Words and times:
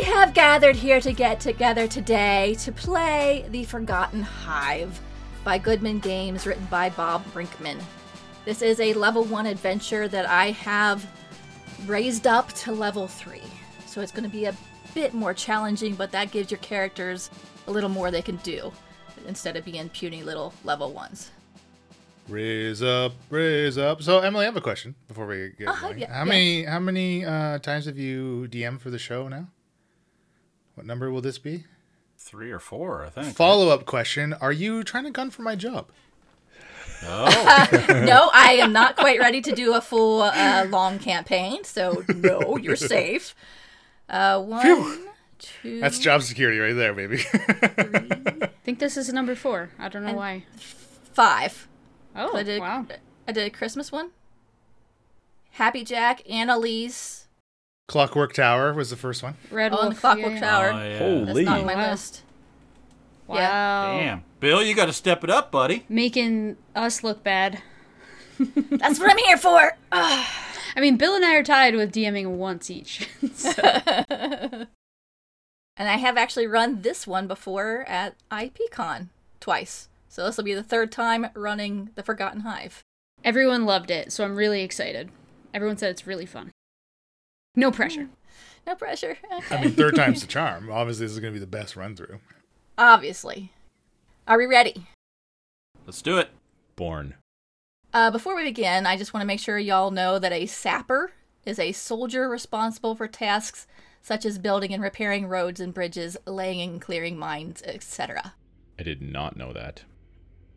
We 0.00 0.06
have 0.06 0.32
gathered 0.32 0.76
here 0.76 0.98
to 1.00 1.12
get 1.12 1.40
together 1.40 1.86
today 1.86 2.54
to 2.60 2.72
play 2.72 3.44
The 3.50 3.64
Forgotten 3.64 4.22
Hive 4.22 4.98
by 5.44 5.58
Goodman 5.58 5.98
Games, 5.98 6.46
written 6.46 6.66
by 6.70 6.88
Bob 6.88 7.22
Brinkman. 7.34 7.78
This 8.46 8.62
is 8.62 8.80
a 8.80 8.94
level 8.94 9.24
1 9.24 9.44
adventure 9.44 10.08
that 10.08 10.26
I 10.26 10.52
have 10.52 11.06
raised 11.86 12.26
up 12.26 12.50
to 12.54 12.72
level 12.72 13.08
3. 13.08 13.42
So 13.86 14.00
it's 14.00 14.10
going 14.10 14.24
to 14.24 14.30
be 14.30 14.46
a 14.46 14.54
bit 14.94 15.12
more 15.12 15.34
challenging, 15.34 15.94
but 15.96 16.10
that 16.12 16.30
gives 16.30 16.50
your 16.50 16.58
characters 16.60 17.28
a 17.66 17.70
little 17.70 17.90
more 17.90 18.10
they 18.10 18.22
can 18.22 18.36
do 18.36 18.72
instead 19.28 19.56
of 19.56 19.66
being 19.66 19.88
puny 19.90 20.22
little 20.22 20.54
level 20.64 20.92
1s. 20.92 21.28
Raise 22.28 22.82
up, 22.82 23.12
raise 23.28 23.76
up. 23.76 24.02
So 24.02 24.20
Emily, 24.20 24.44
I 24.44 24.46
have 24.46 24.56
a 24.56 24.60
question 24.62 24.94
before 25.08 25.26
we 25.26 25.50
get 25.58 25.68
Uh-huh, 25.68 25.88
going. 25.88 25.98
yeah, 26.00 26.12
how 26.14 26.24
many 26.24 26.62
how 26.64 26.78
many 26.78 27.24
uh, 27.24 27.58
times 27.58 27.84
have 27.86 27.98
you 27.98 28.46
DM 28.50 28.80
for 28.80 28.88
the 28.90 28.98
show 28.98 29.28
now? 29.28 29.48
What 30.80 30.86
number 30.86 31.10
will 31.10 31.20
this 31.20 31.36
be? 31.36 31.64
Three 32.16 32.50
or 32.50 32.58
four, 32.58 33.04
I 33.04 33.10
think. 33.10 33.36
Follow 33.36 33.68
up 33.68 33.84
question: 33.84 34.32
Are 34.32 34.50
you 34.50 34.82
trying 34.82 35.04
to 35.04 35.10
gun 35.10 35.28
for 35.28 35.42
my 35.42 35.54
job? 35.54 35.90
Oh, 37.04 37.68
no, 38.06 38.30
I 38.32 38.52
am 38.62 38.72
not 38.72 38.96
quite 38.96 39.20
ready 39.20 39.42
to 39.42 39.52
do 39.52 39.74
a 39.74 39.82
full 39.82 40.22
uh, 40.22 40.64
long 40.70 40.98
campaign, 40.98 41.64
so 41.64 42.02
no, 42.08 42.56
you're 42.56 42.76
safe. 42.76 43.34
Uh, 44.08 44.40
one, 44.40 44.64
two, 45.38 45.80
That's 45.80 45.98
job 45.98 46.22
security 46.22 46.58
right 46.58 46.72
there, 46.72 46.94
baby. 46.94 47.20
I 47.34 48.48
think 48.64 48.78
this 48.78 48.96
is 48.96 49.12
number 49.12 49.34
four. 49.34 49.68
I 49.78 49.90
don't 49.90 50.06
know 50.06 50.14
why. 50.14 50.44
five. 51.12 51.68
Oh, 52.16 52.38
I 52.38 52.42
did, 52.42 52.62
wow. 52.62 52.86
I 53.28 53.32
did 53.32 53.46
a 53.46 53.50
Christmas 53.50 53.92
one. 53.92 54.12
Happy 55.50 55.84
Jack, 55.84 56.22
Annalise, 56.26 57.19
Clockwork 57.90 58.32
Tower 58.32 58.72
was 58.72 58.90
the 58.90 58.96
first 58.96 59.20
one. 59.20 59.34
Red 59.50 59.72
oh, 59.72 59.82
Wolf. 59.82 59.94
the 59.96 60.00
Clockwork 60.00 60.34
yeah, 60.34 60.34
yeah. 60.34 60.40
Tower. 60.40 60.70
Oh, 60.72 60.78
yeah. 60.78 61.24
That's 61.24 61.40
not 61.40 61.58
on 61.58 61.66
my 61.66 61.74
Wow. 61.74 61.90
list. 61.90 62.22
Wow. 63.26 63.98
Damn. 63.98 64.24
Bill, 64.38 64.62
you 64.62 64.76
got 64.76 64.86
to 64.86 64.92
step 64.92 65.24
it 65.24 65.30
up, 65.30 65.50
buddy. 65.50 65.86
Making 65.88 66.56
us 66.76 67.02
look 67.02 67.24
bad. 67.24 67.62
That's 68.38 69.00
what 69.00 69.10
I'm 69.10 69.18
here 69.18 69.36
for. 69.36 69.76
Ugh. 69.90 70.26
I 70.76 70.80
mean, 70.80 70.98
Bill 70.98 71.16
and 71.16 71.24
I 71.24 71.34
are 71.34 71.42
tied 71.42 71.74
with 71.74 71.92
DMing 71.92 72.36
once 72.36 72.70
each. 72.70 73.08
And 75.76 75.88
I 75.88 75.96
have 75.96 76.18
actually 76.18 76.46
run 76.46 76.82
this 76.82 77.06
one 77.06 77.26
before 77.26 77.86
at 77.88 78.14
IPCon 78.30 79.08
twice. 79.40 79.88
So 80.10 80.26
this 80.26 80.36
will 80.36 80.44
be 80.44 80.52
the 80.52 80.62
third 80.62 80.92
time 80.92 81.28
running 81.34 81.88
the 81.94 82.02
Forgotten 82.02 82.40
Hive. 82.40 82.84
everyone 83.24 83.64
loved 83.64 83.90
it, 83.90 84.12
so 84.12 84.22
I'm 84.22 84.36
really 84.36 84.60
excited. 84.60 85.08
Everyone 85.54 85.78
said 85.78 85.90
it's 85.90 86.06
really 86.06 86.26
fun. 86.26 86.50
No 87.60 87.70
pressure. 87.70 88.08
No 88.66 88.74
pressure. 88.74 89.18
Okay. 89.30 89.56
I 89.58 89.60
mean, 89.62 89.72
third 89.72 89.94
time's 89.94 90.22
the 90.22 90.26
charm. 90.26 90.70
Obviously, 90.70 91.04
this 91.04 91.12
is 91.12 91.20
going 91.20 91.34
to 91.34 91.38
be 91.38 91.44
the 91.44 91.46
best 91.46 91.76
run 91.76 91.94
through. 91.94 92.20
Obviously. 92.78 93.52
Are 94.26 94.38
we 94.38 94.46
ready? 94.46 94.86
Let's 95.84 96.00
do 96.00 96.16
it. 96.16 96.30
Born. 96.74 97.16
Uh, 97.92 98.10
before 98.10 98.34
we 98.34 98.44
begin, 98.44 98.86
I 98.86 98.96
just 98.96 99.12
want 99.12 99.20
to 99.20 99.26
make 99.26 99.40
sure 99.40 99.58
y'all 99.58 99.90
know 99.90 100.18
that 100.18 100.32
a 100.32 100.46
sapper 100.46 101.12
is 101.44 101.58
a 101.58 101.72
soldier 101.72 102.30
responsible 102.30 102.94
for 102.94 103.06
tasks 103.06 103.66
such 104.00 104.24
as 104.24 104.38
building 104.38 104.72
and 104.72 104.82
repairing 104.82 105.26
roads 105.26 105.60
and 105.60 105.74
bridges, 105.74 106.16
laying 106.26 106.62
and 106.62 106.80
clearing 106.80 107.18
mines, 107.18 107.62
etc. 107.66 108.32
I 108.78 108.82
did 108.84 109.02
not 109.02 109.36
know 109.36 109.52
that. 109.52 109.82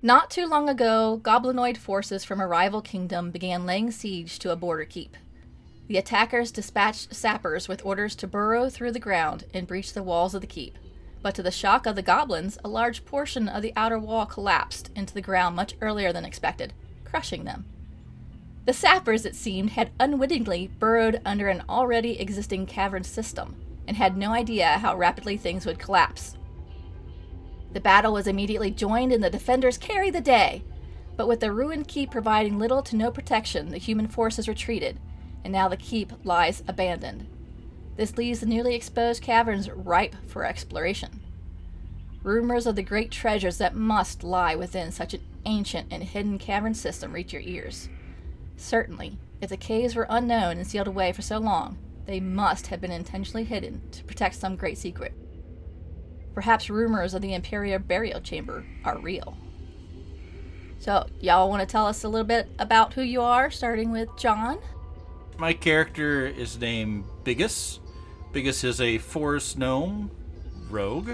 Not 0.01 0.29
too 0.29 0.45
long 0.45 0.69
ago, 0.69 1.19
goblinoid 1.21 1.75
forces 1.75 2.23
from 2.23 2.39
a 2.39 2.47
rival 2.47 2.81
kingdom 2.81 3.31
began 3.31 3.65
laying 3.65 3.91
siege 3.91 4.39
to 4.39 4.51
a 4.51 4.55
border 4.55 4.85
keep. 4.85 5.17
The 5.87 5.97
attackers 5.97 6.51
dispatched 6.51 7.13
sappers 7.13 7.67
with 7.67 7.85
orders 7.85 8.15
to 8.15 8.27
burrow 8.27 8.69
through 8.69 8.93
the 8.93 8.99
ground 8.99 9.43
and 9.53 9.67
breach 9.67 9.93
the 9.93 10.03
walls 10.03 10.33
of 10.33 10.41
the 10.41 10.47
keep. 10.47 10.77
But 11.21 11.35
to 11.35 11.43
the 11.43 11.51
shock 11.51 11.85
of 11.85 11.95
the 11.95 12.01
goblins, 12.01 12.57
a 12.63 12.69
large 12.69 13.05
portion 13.05 13.49
of 13.49 13.61
the 13.61 13.73
outer 13.75 13.99
wall 13.99 14.25
collapsed 14.25 14.91
into 14.95 15.13
the 15.13 15.21
ground 15.21 15.55
much 15.55 15.75
earlier 15.81 16.13
than 16.13 16.25
expected, 16.25 16.73
crushing 17.03 17.43
them. 17.43 17.65
The 18.65 18.73
sappers, 18.73 19.25
it 19.25 19.35
seemed, 19.35 19.71
had 19.71 19.91
unwittingly 19.99 20.71
burrowed 20.79 21.21
under 21.25 21.49
an 21.49 21.63
already 21.67 22.19
existing 22.19 22.65
cavern 22.65 23.03
system 23.03 23.55
and 23.87 23.97
had 23.97 24.15
no 24.15 24.31
idea 24.31 24.77
how 24.79 24.95
rapidly 24.95 25.35
things 25.35 25.65
would 25.65 25.79
collapse. 25.79 26.37
The 27.73 27.81
battle 27.81 28.13
was 28.13 28.27
immediately 28.27 28.71
joined 28.71 29.11
and 29.11 29.23
the 29.23 29.29
defenders 29.29 29.77
carried 29.77 30.13
the 30.13 30.21
day. 30.21 30.63
But 31.17 31.27
with 31.27 31.41
the 31.41 31.51
ruined 31.51 31.87
keep 31.87 32.11
providing 32.11 32.57
little 32.57 32.81
to 32.83 32.95
no 32.95 33.11
protection, 33.11 33.69
the 33.69 33.77
human 33.77 34.07
forces 34.07 34.47
retreated, 34.47 34.99
and 35.43 35.51
now 35.51 35.67
the 35.67 35.77
keep 35.77 36.11
lies 36.23 36.63
abandoned. 36.67 37.27
This 37.95 38.17
leaves 38.17 38.39
the 38.39 38.45
newly 38.45 38.75
exposed 38.75 39.21
caverns 39.21 39.69
ripe 39.69 40.15
for 40.27 40.45
exploration. 40.45 41.21
Rumors 42.23 42.65
of 42.65 42.75
the 42.75 42.83
great 42.83 43.11
treasures 43.11 43.57
that 43.57 43.75
must 43.75 44.23
lie 44.23 44.55
within 44.55 44.91
such 44.91 45.13
an 45.13 45.21
ancient 45.45 45.89
and 45.91 46.03
hidden 46.03 46.39
cavern 46.39 46.73
system 46.73 47.13
reach 47.13 47.33
your 47.33 47.41
ears. 47.41 47.89
Certainly, 48.55 49.17
if 49.41 49.49
the 49.49 49.57
caves 49.57 49.95
were 49.95 50.07
unknown 50.09 50.57
and 50.57 50.65
sealed 50.65 50.87
away 50.87 51.11
for 51.11 51.21
so 51.21 51.37
long, 51.37 51.77
they 52.05 52.19
must 52.19 52.67
have 52.67 52.81
been 52.81 52.91
intentionally 52.91 53.43
hidden 53.43 53.81
to 53.91 54.03
protect 54.03 54.35
some 54.35 54.55
great 54.55 54.77
secret. 54.77 55.13
Perhaps 56.33 56.69
rumors 56.69 57.13
of 57.13 57.21
the 57.21 57.33
Imperial 57.33 57.79
burial 57.79 58.21
chamber 58.21 58.65
are 58.83 58.97
real. 58.97 59.37
So, 60.79 61.07
y'all 61.19 61.49
want 61.49 61.61
to 61.61 61.65
tell 61.65 61.85
us 61.85 62.03
a 62.03 62.09
little 62.09 62.27
bit 62.27 62.49
about 62.59 62.93
who 62.93 63.01
you 63.01 63.21
are, 63.21 63.51
starting 63.51 63.91
with 63.91 64.09
John? 64.17 64.59
My 65.37 65.53
character 65.53 66.25
is 66.25 66.59
named 66.59 67.05
Biggus. 67.23 67.79
Biggus 68.31 68.63
is 68.63 68.79
a 68.79 68.97
forest 68.99 69.57
gnome 69.57 70.11
rogue. 70.69 71.11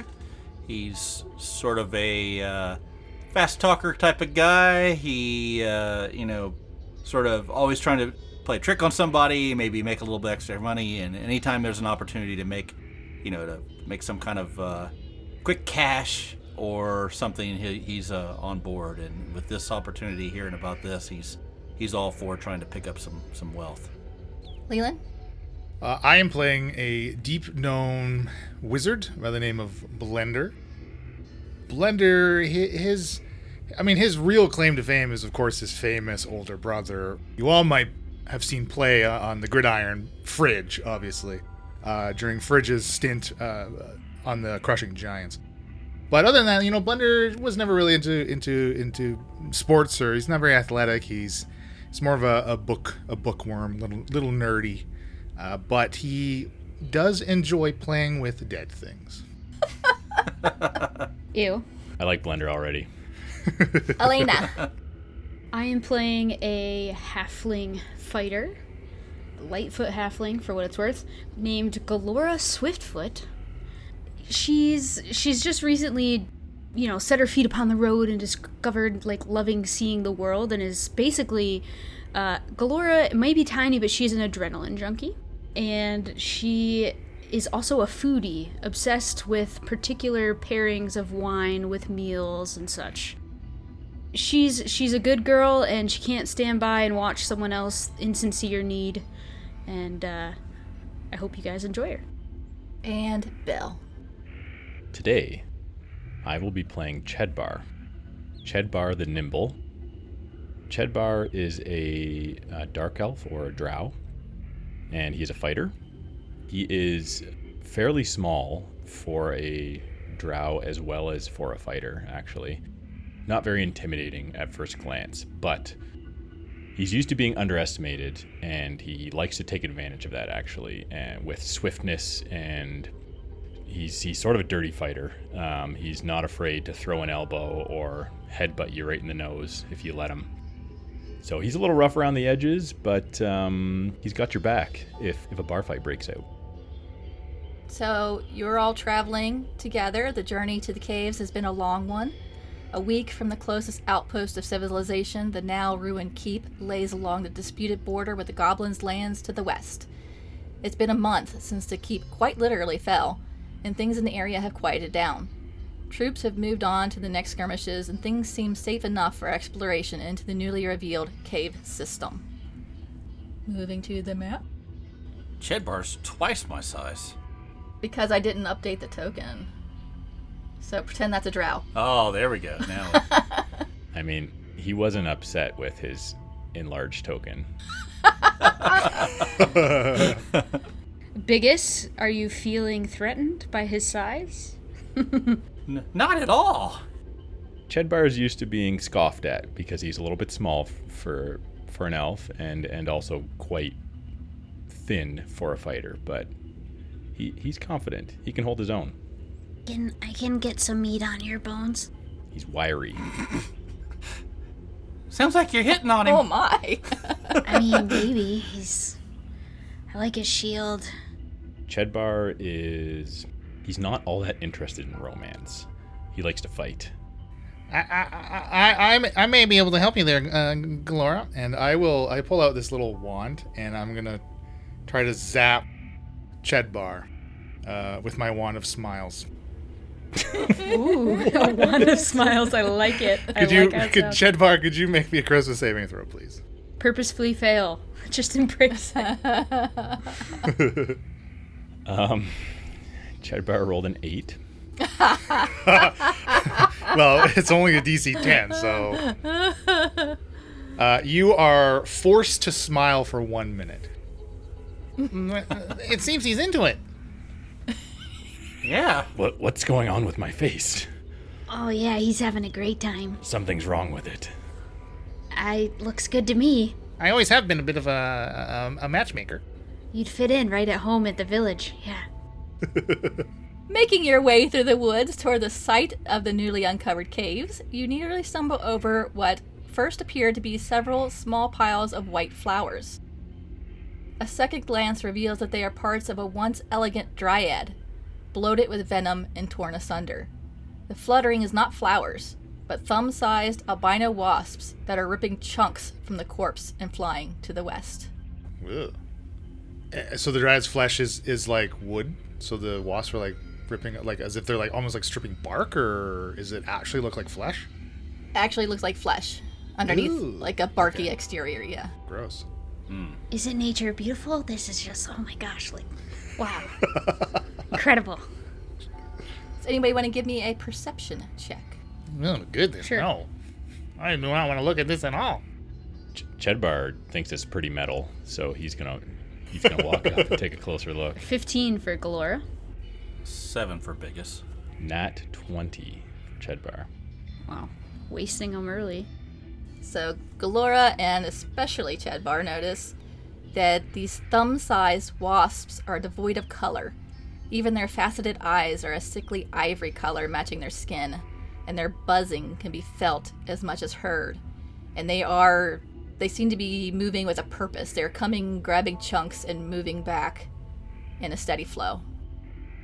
He's 0.67 1.23
sort 1.37 1.79
of 1.79 1.93
a 1.95 2.41
uh, 2.41 2.75
fast 3.33 3.59
talker 3.59 3.93
type 3.93 4.21
of 4.21 4.33
guy. 4.33 4.93
He, 4.93 5.63
uh, 5.63 6.09
you 6.09 6.25
know, 6.25 6.53
sort 7.03 7.27
of 7.27 7.49
always 7.49 7.79
trying 7.79 7.99
to 7.99 8.11
play 8.43 8.57
a 8.57 8.59
trick 8.59 8.83
on 8.83 8.91
somebody, 8.91 9.55
maybe 9.55 9.83
make 9.83 10.01
a 10.01 10.03
little 10.03 10.19
bit 10.19 10.31
extra 10.31 10.59
money. 10.59 10.99
And 10.99 11.15
anytime 11.15 11.61
there's 11.61 11.79
an 11.79 11.87
opportunity 11.87 12.35
to 12.35 12.43
make, 12.43 12.75
you 13.23 13.31
know, 13.31 13.45
to 13.45 13.59
make 13.87 14.03
some 14.03 14.19
kind 14.19 14.37
of 14.37 14.59
uh, 14.59 14.87
quick 15.43 15.65
cash 15.65 16.35
or 16.55 17.09
something, 17.09 17.57
he, 17.57 17.79
he's 17.79 18.11
uh, 18.11 18.35
on 18.39 18.59
board. 18.59 18.99
And 18.99 19.33
with 19.33 19.47
this 19.47 19.71
opportunity, 19.71 20.29
hearing 20.29 20.53
about 20.53 20.81
this, 20.81 21.07
he's 21.07 21.37
he's 21.77 21.93
all 21.93 22.11
for 22.11 22.35
trying 22.37 22.59
to 22.59 22.65
pick 22.65 22.85
up 22.85 22.99
some 22.99 23.21
some 23.33 23.53
wealth. 23.53 23.89
Leland? 24.69 24.99
Uh, 25.81 25.99
I 26.03 26.17
am 26.17 26.29
playing 26.29 26.73
a 26.75 27.13
deep 27.13 27.55
gnome 27.55 28.29
wizard 28.61 29.07
by 29.17 29.31
the 29.31 29.39
name 29.39 29.59
of 29.59 29.85
Blender. 29.97 30.53
Blender, 31.67 32.47
his, 32.47 33.21
I 33.77 33.83
mean, 33.83 33.97
his 33.97 34.17
real 34.17 34.49
claim 34.49 34.75
to 34.75 34.83
fame 34.83 35.11
is, 35.11 35.23
of 35.23 35.33
course, 35.33 35.59
his 35.59 35.71
famous 35.71 36.25
older 36.25 36.57
brother. 36.57 37.17
You 37.37 37.47
all 37.49 37.63
might 37.63 37.89
have 38.27 38.43
seen 38.43 38.65
play 38.65 39.03
uh, 39.03 39.19
on 39.19 39.41
the 39.41 39.47
gridiron 39.47 40.09
Fridge, 40.23 40.81
obviously, 40.85 41.39
uh, 41.83 42.13
during 42.13 42.39
Fridge's 42.39 42.85
stint 42.85 43.31
uh, 43.39 43.67
on 44.25 44.41
the 44.41 44.59
Crushing 44.59 44.93
Giants. 44.93 45.39
But 46.09 46.25
other 46.25 46.39
than 46.39 46.47
that, 46.47 46.63
you 46.63 46.71
know, 46.71 46.81
Blender 46.81 47.39
was 47.39 47.55
never 47.55 47.73
really 47.73 47.93
into 47.93 48.25
into 48.27 48.75
into 48.77 49.19
sports, 49.51 50.01
or 50.01 50.15
he's 50.15 50.27
not 50.27 50.39
very 50.39 50.55
athletic. 50.55 51.03
He's 51.03 51.45
he's 51.89 52.01
more 52.01 52.13
of 52.13 52.23
a, 52.23 52.43
a 52.45 52.57
book 52.57 52.97
a 53.07 53.15
bookworm, 53.15 53.79
little 53.79 54.03
little 54.09 54.31
nerdy. 54.31 54.85
Uh, 55.37 55.57
but 55.57 55.95
he 55.97 56.49
does 56.89 57.21
enjoy 57.21 57.71
playing 57.71 58.19
with 58.19 58.47
dead 58.49 58.71
things. 58.71 59.23
Ew. 61.33 61.63
I 61.99 62.03
like 62.03 62.23
Blender 62.23 62.49
already. 62.49 62.87
Elena. 63.99 64.71
I 65.51 65.65
am 65.65 65.81
playing 65.81 66.37
a 66.41 66.95
halfling 67.13 67.81
fighter, 67.97 68.55
Lightfoot 69.41 69.89
halfling 69.89 70.41
for 70.41 70.53
what 70.53 70.65
it's 70.65 70.77
worth, 70.77 71.05
named 71.35 71.79
Gelora 71.85 72.35
Swiftfoot. 72.35 73.23
She's 74.29 75.01
she's 75.11 75.41
just 75.43 75.63
recently, 75.63 76.27
you 76.75 76.87
know, 76.87 76.97
set 76.97 77.19
her 77.19 77.27
feet 77.27 77.45
upon 77.45 77.67
the 77.67 77.75
road 77.75 78.09
and 78.09 78.19
discovered 78.19 79.05
like 79.05 79.25
loving 79.25 79.65
seeing 79.65 80.03
the 80.03 80.11
world 80.11 80.53
and 80.53 80.61
is 80.61 80.89
basically 80.89 81.63
uh, 82.13 82.39
Gelora 82.55 83.13
may 83.13 83.33
be 83.33 83.43
tiny, 83.43 83.79
but 83.79 83.91
she's 83.91 84.13
an 84.13 84.19
adrenaline 84.19 84.77
junkie, 84.77 85.15
and 85.55 86.13
she 86.19 86.93
is 87.31 87.47
also 87.53 87.81
a 87.81 87.85
foodie, 87.85 88.49
obsessed 88.63 89.27
with 89.27 89.61
particular 89.61 90.33
pairings 90.33 90.95
of 90.95 91.11
wine 91.11 91.69
with 91.69 91.89
meals 91.89 92.57
and 92.57 92.69
such. 92.69 93.15
She's 94.13 94.63
she's 94.65 94.93
a 94.93 94.99
good 94.99 95.23
girl 95.23 95.63
and 95.63 95.91
she 95.91 96.01
can't 96.01 96.27
stand 96.27 96.59
by 96.59 96.81
and 96.81 96.95
watch 96.95 97.27
someone 97.27 97.53
else 97.53 97.91
in 97.99 98.15
sincere 98.15 98.63
need. 98.63 99.03
And 99.67 100.03
uh, 100.03 100.31
i 101.13 101.15
hope 101.15 101.37
you 101.37 101.43
guys 101.43 101.63
enjoy 101.63 101.91
her. 101.97 102.03
And 102.83 103.29
Bill. 103.45 103.79
Today, 104.93 105.43
I 106.25 106.37
will 106.37 106.51
be 106.51 106.63
playing 106.63 107.03
Chedbar. 107.03 107.61
Chedbar 108.43 108.97
the 108.97 109.05
Nimble. 109.05 109.55
Chedbar 110.69 111.33
is 111.33 111.61
a, 111.65 112.37
uh 112.53 112.65
dark 112.71 112.99
elf 112.99 113.25
or 113.31 113.47
a 113.47 113.51
drow, 113.51 113.91
and 114.91 115.15
he's 115.15 115.29
a 115.29 115.33
fighter. 115.33 115.71
He 116.47 116.67
is 116.69 117.23
fairly 117.61 118.03
small 118.03 118.67
for 118.85 119.33
a 119.35 119.81
drow 120.17 120.59
as 120.59 120.81
well 120.81 121.09
as 121.09 121.27
for 121.27 121.53
a 121.53 121.59
fighter, 121.59 122.07
actually. 122.09 122.61
Not 123.27 123.43
very 123.43 123.63
intimidating 123.63 124.35
at 124.35 124.53
first 124.53 124.79
glance, 124.79 125.23
but 125.23 125.73
he's 126.75 126.93
used 126.93 127.09
to 127.09 127.15
being 127.15 127.37
underestimated 127.37 128.23
and 128.41 128.79
he 128.79 129.11
likes 129.11 129.37
to 129.37 129.43
take 129.43 129.63
advantage 129.63 130.05
of 130.05 130.11
that 130.11 130.29
actually 130.29 130.87
and 130.91 131.23
with 131.25 131.41
swiftness 131.41 132.23
and 132.31 132.89
he's 133.69 134.01
he's 134.01 134.19
sort 134.19 134.35
of 134.35 134.41
a 134.41 134.43
dirty 134.43 134.71
fighter 134.71 135.13
um, 135.35 135.75
he's 135.75 136.03
not 136.03 136.25
afraid 136.25 136.65
to 136.65 136.73
throw 136.73 137.03
an 137.03 137.09
elbow 137.09 137.65
or 137.69 138.09
headbutt 138.31 138.73
you 138.73 138.85
right 138.85 138.99
in 138.99 139.07
the 139.07 139.13
nose 139.13 139.65
if 139.71 139.85
you 139.85 139.93
let 139.93 140.09
him 140.09 140.29
so 141.21 141.39
he's 141.39 141.55
a 141.55 141.59
little 141.59 141.75
rough 141.75 141.95
around 141.95 142.13
the 142.13 142.27
edges 142.27 142.73
but 142.73 143.21
um, 143.21 143.93
he's 144.01 144.13
got 144.13 144.33
your 144.33 144.41
back 144.41 144.85
if, 145.01 145.27
if 145.31 145.39
a 145.39 145.43
bar 145.43 145.63
fight 145.63 145.83
breaks 145.83 146.09
out 146.09 146.23
So 147.67 148.23
you're 148.33 148.57
all 148.57 148.73
traveling 148.73 149.47
together. 149.59 150.11
The 150.11 150.23
journey 150.23 150.59
to 150.61 150.73
the 150.73 150.79
caves 150.79 151.19
has 151.19 151.29
been 151.29 151.45
a 151.45 151.51
long 151.51 151.87
one. 151.87 152.11
A 152.73 152.79
week 152.79 153.11
from 153.11 153.29
the 153.29 153.35
closest 153.35 153.81
outpost 153.87 154.37
of 154.37 154.45
civilization, 154.45 155.31
the 155.31 155.41
now 155.41 155.75
ruined 155.75 156.15
keep 156.15 156.45
lays 156.59 156.91
along 156.91 157.23
the 157.23 157.29
disputed 157.29 157.85
border 157.85 158.15
with 158.15 158.27
the 158.27 158.33
goblins' 158.33 158.83
lands 158.83 159.21
to 159.23 159.31
the 159.31 159.43
west. 159.43 159.87
It's 160.63 160.75
been 160.75 160.89
a 160.89 160.95
month 160.95 161.41
since 161.41 161.65
the 161.67 161.77
keep 161.77 162.09
quite 162.11 162.37
literally 162.39 162.77
fell, 162.79 163.19
and 163.63 163.75
things 163.75 163.97
in 163.97 164.05
the 164.05 164.15
area 164.15 164.39
have 164.39 164.53
quieted 164.53 164.91
down. 164.91 165.29
Troops 165.89 166.21
have 166.21 166.37
moved 166.37 166.63
on 166.63 166.89
to 166.91 166.99
the 166.99 167.09
next 167.09 167.31
skirmishes, 167.31 167.89
and 167.89 168.01
things 168.01 168.29
seem 168.29 168.55
safe 168.55 168.85
enough 168.85 169.15
for 169.15 169.27
exploration 169.27 169.99
into 169.99 170.25
the 170.25 170.33
newly 170.33 170.67
revealed 170.67 171.09
cave 171.23 171.57
system. 171.63 172.23
Moving 173.47 173.81
to 173.83 174.01
the 174.01 174.15
map. 174.15 174.43
Chedbar's 175.39 175.97
twice 176.03 176.47
my 176.47 176.61
size. 176.61 177.15
Because 177.81 178.11
I 178.11 178.19
didn't 178.19 178.43
update 178.43 178.79
the 178.79 178.87
token. 178.87 179.47
So 180.59 180.83
pretend 180.83 181.13
that's 181.13 181.25
a 181.25 181.31
drow. 181.31 181.63
Oh, 181.75 182.11
there 182.11 182.29
we 182.29 182.39
go. 182.39 182.57
Now, 182.67 182.91
i 183.95 184.01
mean 184.01 184.31
he 184.55 184.73
wasn't 184.73 185.07
upset 185.07 185.57
with 185.57 185.79
his 185.79 186.15
enlarged 186.53 187.05
token 187.05 187.45
Biggus, 191.25 191.89
are 191.97 192.09
you 192.09 192.29
feeling 192.29 192.87
threatened 192.87 193.47
by 193.51 193.65
his 193.65 193.85
size? 193.85 194.55
n- 194.95 195.83
not 195.93 196.21
at 196.21 196.29
all. 196.29 196.79
Chedbar 197.67 198.07
is 198.07 198.17
used 198.17 198.39
to 198.39 198.45
being 198.45 198.79
scoffed 198.79 199.25
at 199.25 199.53
because 199.53 199.81
he's 199.81 199.97
a 199.97 200.01
little 200.01 200.17
bit 200.17 200.31
small 200.31 200.67
f- 200.67 200.93
for 200.93 201.39
for 201.67 201.85
an 201.87 201.93
elf 201.93 202.29
and 202.39 202.65
and 202.65 202.89
also 202.89 203.23
quite 203.37 203.73
thin 204.67 205.23
for 205.27 205.53
a 205.53 205.57
fighter, 205.57 205.97
but 206.05 206.27
he 207.13 207.33
he's 207.37 207.57
confident. 207.59 208.13
He 208.23 208.31
can 208.31 208.43
hold 208.43 208.59
his 208.59 208.69
own. 208.69 208.93
Can 209.65 209.93
I 210.01 210.13
can 210.13 210.39
get 210.39 210.59
some 210.59 210.81
meat 210.81 211.03
on 211.03 211.19
your 211.21 211.39
bones? 211.39 211.91
He's 212.31 212.47
wiry. 212.47 212.95
Sounds 215.09 215.35
like 215.35 215.53
you're 215.53 215.63
hitting 215.63 215.89
on 215.91 216.07
him. 216.07 216.15
Oh 216.15 216.23
my! 216.23 216.79
I 217.47 217.59
mean, 217.59 217.87
maybe 217.87 218.37
he's. 218.39 218.97
I 219.93 219.97
like 219.97 220.15
his 220.15 220.27
shield. 220.27 220.89
Chedbar 221.69 222.35
is 222.39 223.25
he's 223.63 223.77
not 223.77 224.01
all 224.05 224.21
that 224.21 224.37
interested 224.41 224.85
in 224.85 224.99
romance. 224.99 225.67
He 226.13 226.21
likes 226.21 226.41
to 226.41 226.47
fight. 226.47 226.91
I, 227.71 227.77
I, 227.77 228.47
I, 228.51 228.95
I, 228.95 229.11
I 229.23 229.25
may 229.27 229.45
be 229.45 229.59
able 229.59 229.71
to 229.71 229.79
help 229.79 229.95
you 229.95 230.03
there, 230.03 230.17
uh, 230.17 230.55
Gelora. 230.55 231.27
And 231.35 231.55
I 231.55 231.75
will. 231.75 232.09
I 232.09 232.21
pull 232.21 232.41
out 232.41 232.55
this 232.55 232.71
little 232.71 232.95
wand, 232.95 233.45
and 233.55 233.77
I'm 233.77 233.93
gonna 233.93 234.19
try 234.87 235.03
to 235.03 235.13
zap 235.13 235.65
Chedbar 236.43 237.07
uh, 237.67 237.99
with 238.01 238.17
my 238.17 238.31
wand 238.31 238.57
of 238.57 238.65
smiles. 238.65 239.27
Ooh, 240.33 241.21
a 241.33 241.53
wand 241.53 241.83
of 241.83 241.99
smiles. 241.99 242.55
I 242.55 242.63
like 242.63 243.01
it. 243.01 243.19
I 243.27 243.33
Could 243.41 243.51
you, 243.51 243.69
like 243.69 243.93
could 243.93 244.13
sounds. 244.13 244.19
Chedbar? 244.19 244.61
Could 244.61 244.75
you 244.75 244.87
make 244.87 245.11
me 245.11 245.19
a 245.19 245.23
Charisma 245.23 245.53
saving 245.53 245.87
throw, 245.87 246.05
please? 246.05 246.41
Purposefully 246.79 247.35
fail. 247.35 247.79
Just 248.09 248.35
embrace 248.35 248.93
it. 248.95 250.97
Um, 251.89 252.27
Chedbar 253.21 253.65
rolled 253.65 253.85
an 253.85 253.97
eight. 254.03 254.37
Well, 256.95 257.29
it's 257.35 257.51
only 257.51 257.77
a 257.77 257.81
DC 257.81 258.19
10, 258.21 258.53
so. 258.53 260.17
Uh, 260.79 261.01
you 261.03 261.33
are 261.35 261.85
forced 261.85 262.41
to 262.43 262.51
smile 262.51 263.03
for 263.03 263.21
one 263.21 263.55
minute. 263.55 263.89
it 264.97 266.01
seems 266.01 266.23
he's 266.23 266.39
into 266.39 266.63
it. 266.63 266.77
Yeah. 268.63 269.05
What 269.15 269.39
what's 269.39 269.63
going 269.63 269.87
on 269.87 270.05
with 270.05 270.17
my 270.17 270.31
face? 270.31 270.87
Oh 271.49 271.69
yeah, 271.69 271.97
he's 271.97 272.19
having 272.19 272.45
a 272.45 272.49
great 272.49 272.79
time. 272.79 273.17
Something's 273.21 273.65
wrong 273.67 273.91
with 273.91 274.07
it. 274.07 274.29
I 275.31 275.71
looks 275.79 276.07
good 276.07 276.25
to 276.27 276.35
me. 276.35 276.75
I 276.99 277.09
always 277.11 277.29
have 277.29 277.47
been 277.47 277.59
a 277.59 277.63
bit 277.63 277.77
of 277.77 277.87
a, 277.87 278.77
a, 278.81 278.85
a 278.85 278.89
matchmaker. 278.89 279.41
You'd 279.91 280.07
fit 280.07 280.31
in 280.31 280.49
right 280.49 280.69
at 280.69 280.81
home 280.81 281.07
at 281.07 281.17
the 281.17 281.25
village. 281.25 281.73
Yeah. 281.83 282.03
Making 283.69 284.03
your 284.03 284.21
way 284.21 284.49
through 284.49 284.63
the 284.63 284.77
woods 284.77 285.15
toward 285.15 285.41
the 285.41 285.49
site 285.49 285.93
of 286.05 286.23
the 286.23 286.33
newly 286.33 286.63
uncovered 286.63 287.11
caves, 287.11 287.61
you 287.71 287.87
nearly 287.87 288.23
stumble 288.23 288.59
over 288.63 289.09
what 289.13 289.41
first 289.67 290.01
appeared 290.01 290.35
to 290.35 290.41
be 290.41 290.57
several 290.57 291.09
small 291.09 291.49
piles 291.49 291.93
of 291.93 292.07
white 292.07 292.33
flowers. 292.33 292.99
A 294.19 294.27
second 294.27 294.65
glance 294.65 295.03
reveals 295.03 295.39
that 295.39 295.51
they 295.51 295.63
are 295.63 295.71
parts 295.71 296.09
of 296.09 296.19
a 296.19 296.25
once 296.25 296.61
elegant 296.71 297.15
dryad, 297.15 297.73
bloated 298.33 298.69
with 298.69 298.87
venom 298.87 299.27
and 299.35 299.49
torn 299.49 299.73
asunder. 299.73 300.27
The 300.87 300.95
fluttering 300.95 301.41
is 301.41 301.53
not 301.53 301.73
flowers, 301.73 302.35
but 302.67 302.85
thumb 302.85 303.11
sized 303.11 303.63
albino 303.69 304.11
wasps 304.11 304.75
that 304.87 304.99
are 304.99 305.07
ripping 305.07 305.39
chunks 305.39 305.93
from 306.03 306.17
the 306.17 306.25
corpse 306.25 306.73
and 306.79 306.93
flying 306.93 307.35
to 307.43 307.53
the 307.53 307.63
west. 307.63 308.09
Ugh. 308.67 308.93
Uh, 309.93 310.15
So 310.17 310.31
the 310.31 310.39
dryad's 310.39 310.67
flesh 310.67 310.99
is 310.99 311.19
is 311.25 311.47
like 311.47 311.71
wood. 311.81 312.15
So 312.39 312.57
the 312.57 312.81
wasps 312.81 313.13
are 313.13 313.17
like 313.19 313.35
ripping 313.69 313.95
like 314.03 314.19
as 314.19 314.35
if 314.35 314.45
they're 314.45 314.57
like 314.57 314.73
almost 314.73 314.93
like 314.95 315.03
stripping 315.03 315.35
bark, 315.43 315.75
or 315.77 316.35
is 316.37 316.51
it 316.51 316.63
actually 316.67 317.01
look 317.01 317.17
like 317.17 317.29
flesh? 317.29 317.67
Actually 318.35 318.67
looks 318.67 318.83
like 318.83 318.95
flesh 318.95 319.41
underneath, 319.77 320.11
Ooh, 320.11 320.31
like 320.31 320.59
a 320.59 320.67
barky 320.67 321.03
okay. 321.03 321.11
exterior, 321.13 321.61
yeah. 321.63 321.87
Gross. 322.07 322.45
Isn't 323.31 323.57
nature 323.57 323.93
beautiful? 323.93 324.41
This 324.41 324.67
is 324.69 324.81
just 324.81 325.09
oh 325.09 325.17
my 325.21 325.35
gosh, 325.35 325.71
like 325.73 325.85
wow. 326.39 326.63
Incredible. 327.71 328.19
Does 329.57 329.67
anybody 329.67 329.93
want 329.93 330.05
to 330.05 330.11
give 330.11 330.25
me 330.25 330.41
a 330.43 330.55
perception 330.55 331.23
check? 331.37 331.61
Oh 332.23 332.39
goodness, 332.51 332.87
Sure. 332.87 332.99
no. 333.01 333.27
I 333.99 334.15
do 334.15 334.21
not 334.21 334.47
want 334.47 334.59
to 334.59 334.63
look 334.63 334.79
at 334.79 334.87
this 334.87 335.03
at 335.03 335.13
all. 335.13 335.41
Ch- 336.15 336.25
Chedbar 336.39 336.95
thinks 337.09 337.31
it's 337.31 337.45
pretty 337.45 337.69
metal, 337.69 338.09
so 338.23 338.53
he's 338.53 338.73
gonna 338.73 338.99
he's 339.51 339.63
gonna 339.63 339.85
walk 339.85 340.05
up 340.05 340.29
and 340.29 340.37
take 340.37 340.53
a 340.53 340.57
closer 340.57 340.93
look. 340.93 341.19
15 341.19 341.79
for 341.79 341.97
Gelora. 341.97 342.41
Seven 343.23 343.79
for 343.79 343.93
Biggus. 343.93 344.43
Nat 344.79 345.21
twenty 345.31 346.03
for 346.23 346.41
Chedbar. 346.41 346.85
Wow. 347.47 347.69
Wasting 348.09 348.51
them 348.51 348.69
early. 348.69 349.05
So 349.81 350.15
Gelora 350.37 350.95
and 350.99 351.25
especially 351.25 351.97
Chedbar 351.97 352.43
notice 352.43 352.95
that 353.53 353.93
these 353.93 354.21
thumb-sized 354.29 355.19
wasps 355.19 355.81
are 355.87 355.99
devoid 355.99 356.37
of 356.37 356.49
color. 356.49 356.93
Even 357.51 357.73
their 357.73 357.87
faceted 357.87 358.37
eyes 358.41 358.85
are 358.85 358.93
a 358.93 359.01
sickly 359.01 359.47
ivory 359.51 359.91
color 359.91 360.27
matching 360.27 360.59
their 360.59 360.69
skin, 360.69 361.19
and 361.67 361.77
their 361.77 361.89
buzzing 361.89 362.57
can 362.57 362.71
be 362.71 362.81
felt 362.81 363.31
as 363.47 363.63
much 363.63 363.81
as 363.81 363.93
heard. 363.93 364.37
And 364.95 365.09
they 365.09 365.23
are 365.23 365.81
they 366.19 366.27
seem 366.27 366.49
to 366.49 366.57
be 366.57 366.91
moving 366.91 367.25
with 367.25 367.39
a 367.39 367.43
purpose. 367.43 367.93
They're 367.93 368.09
coming, 368.09 368.61
grabbing 368.61 368.99
chunks 368.99 369.43
and 369.45 369.69
moving 369.69 370.03
back 370.03 370.47
in 371.21 371.33
a 371.33 371.37
steady 371.37 371.63
flow. 371.63 372.01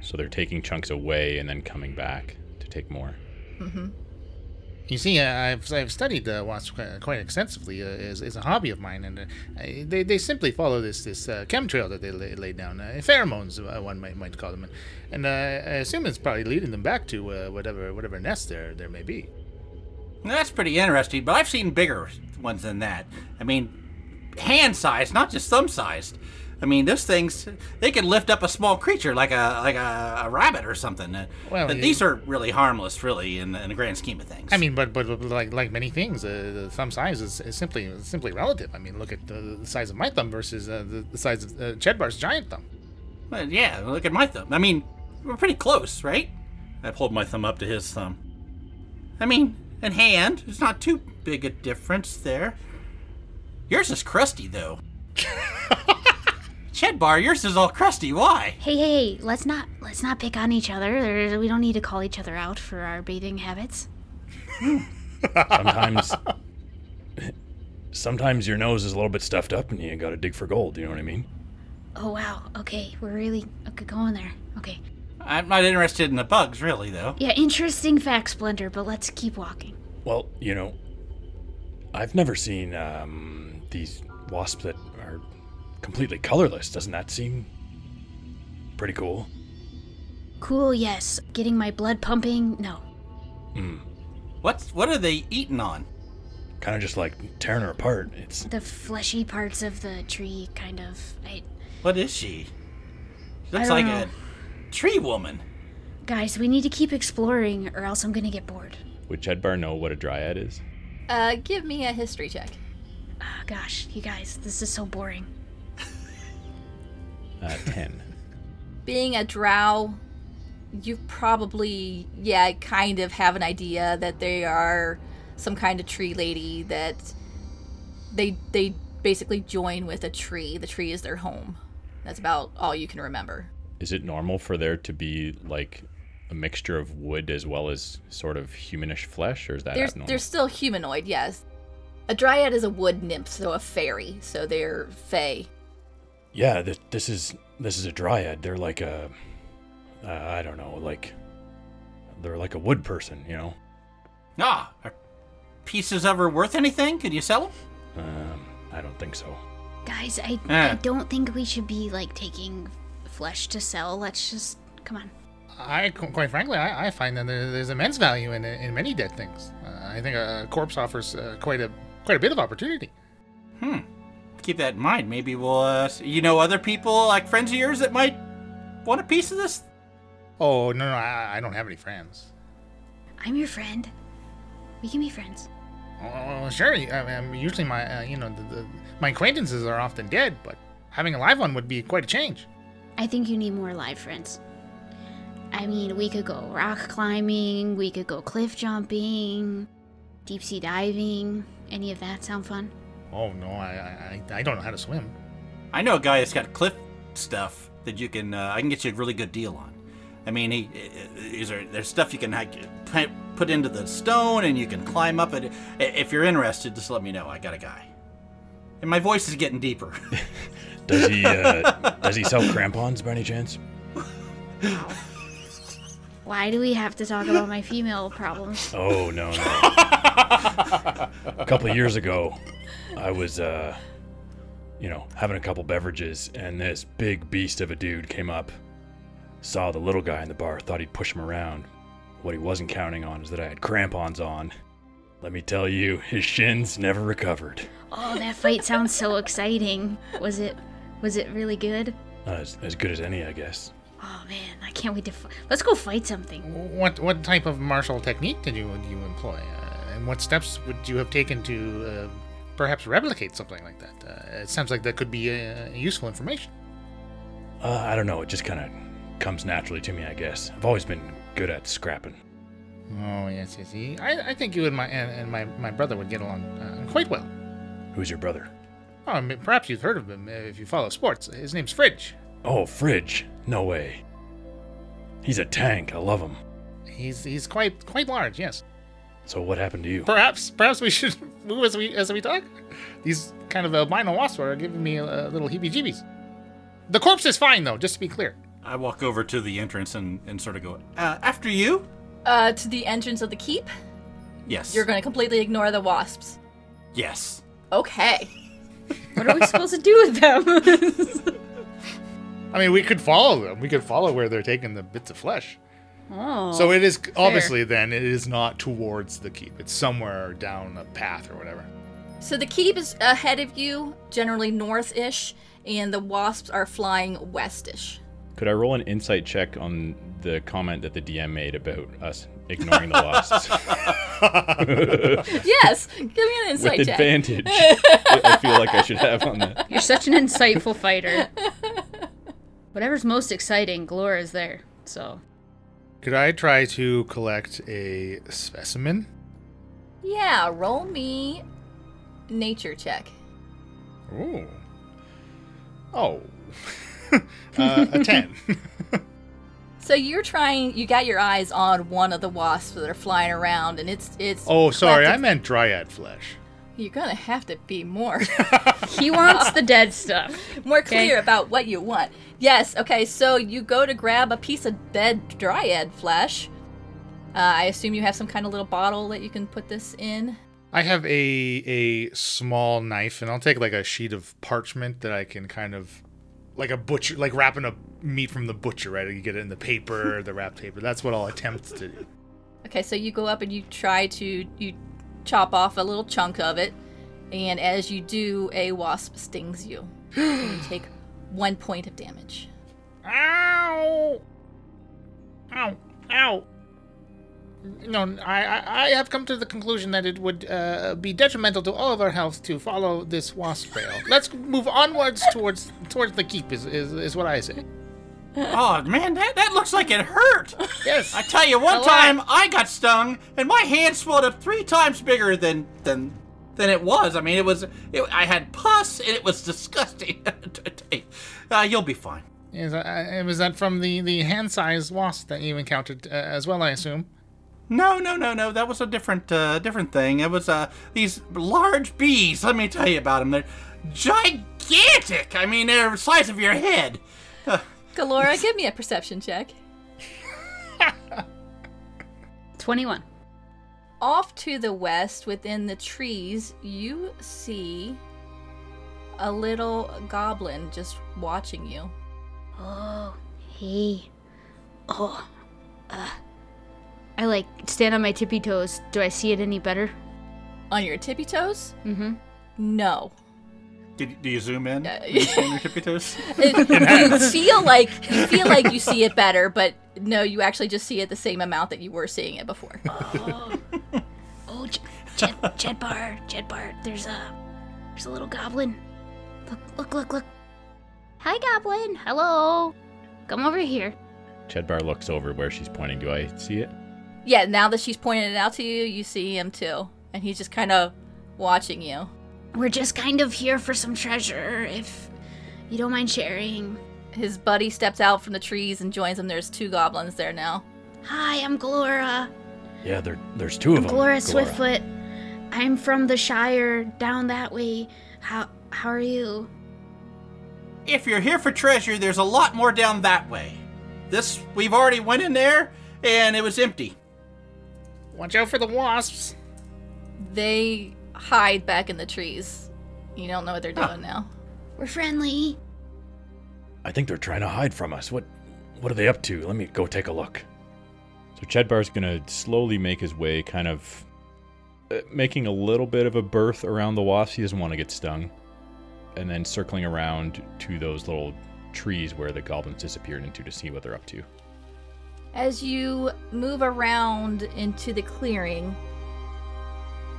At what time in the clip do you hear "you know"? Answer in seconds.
70.77-70.89, 80.39-80.73, 153.27-153.53, 176.03-176.37, 188.01-188.29, 234.79-235.07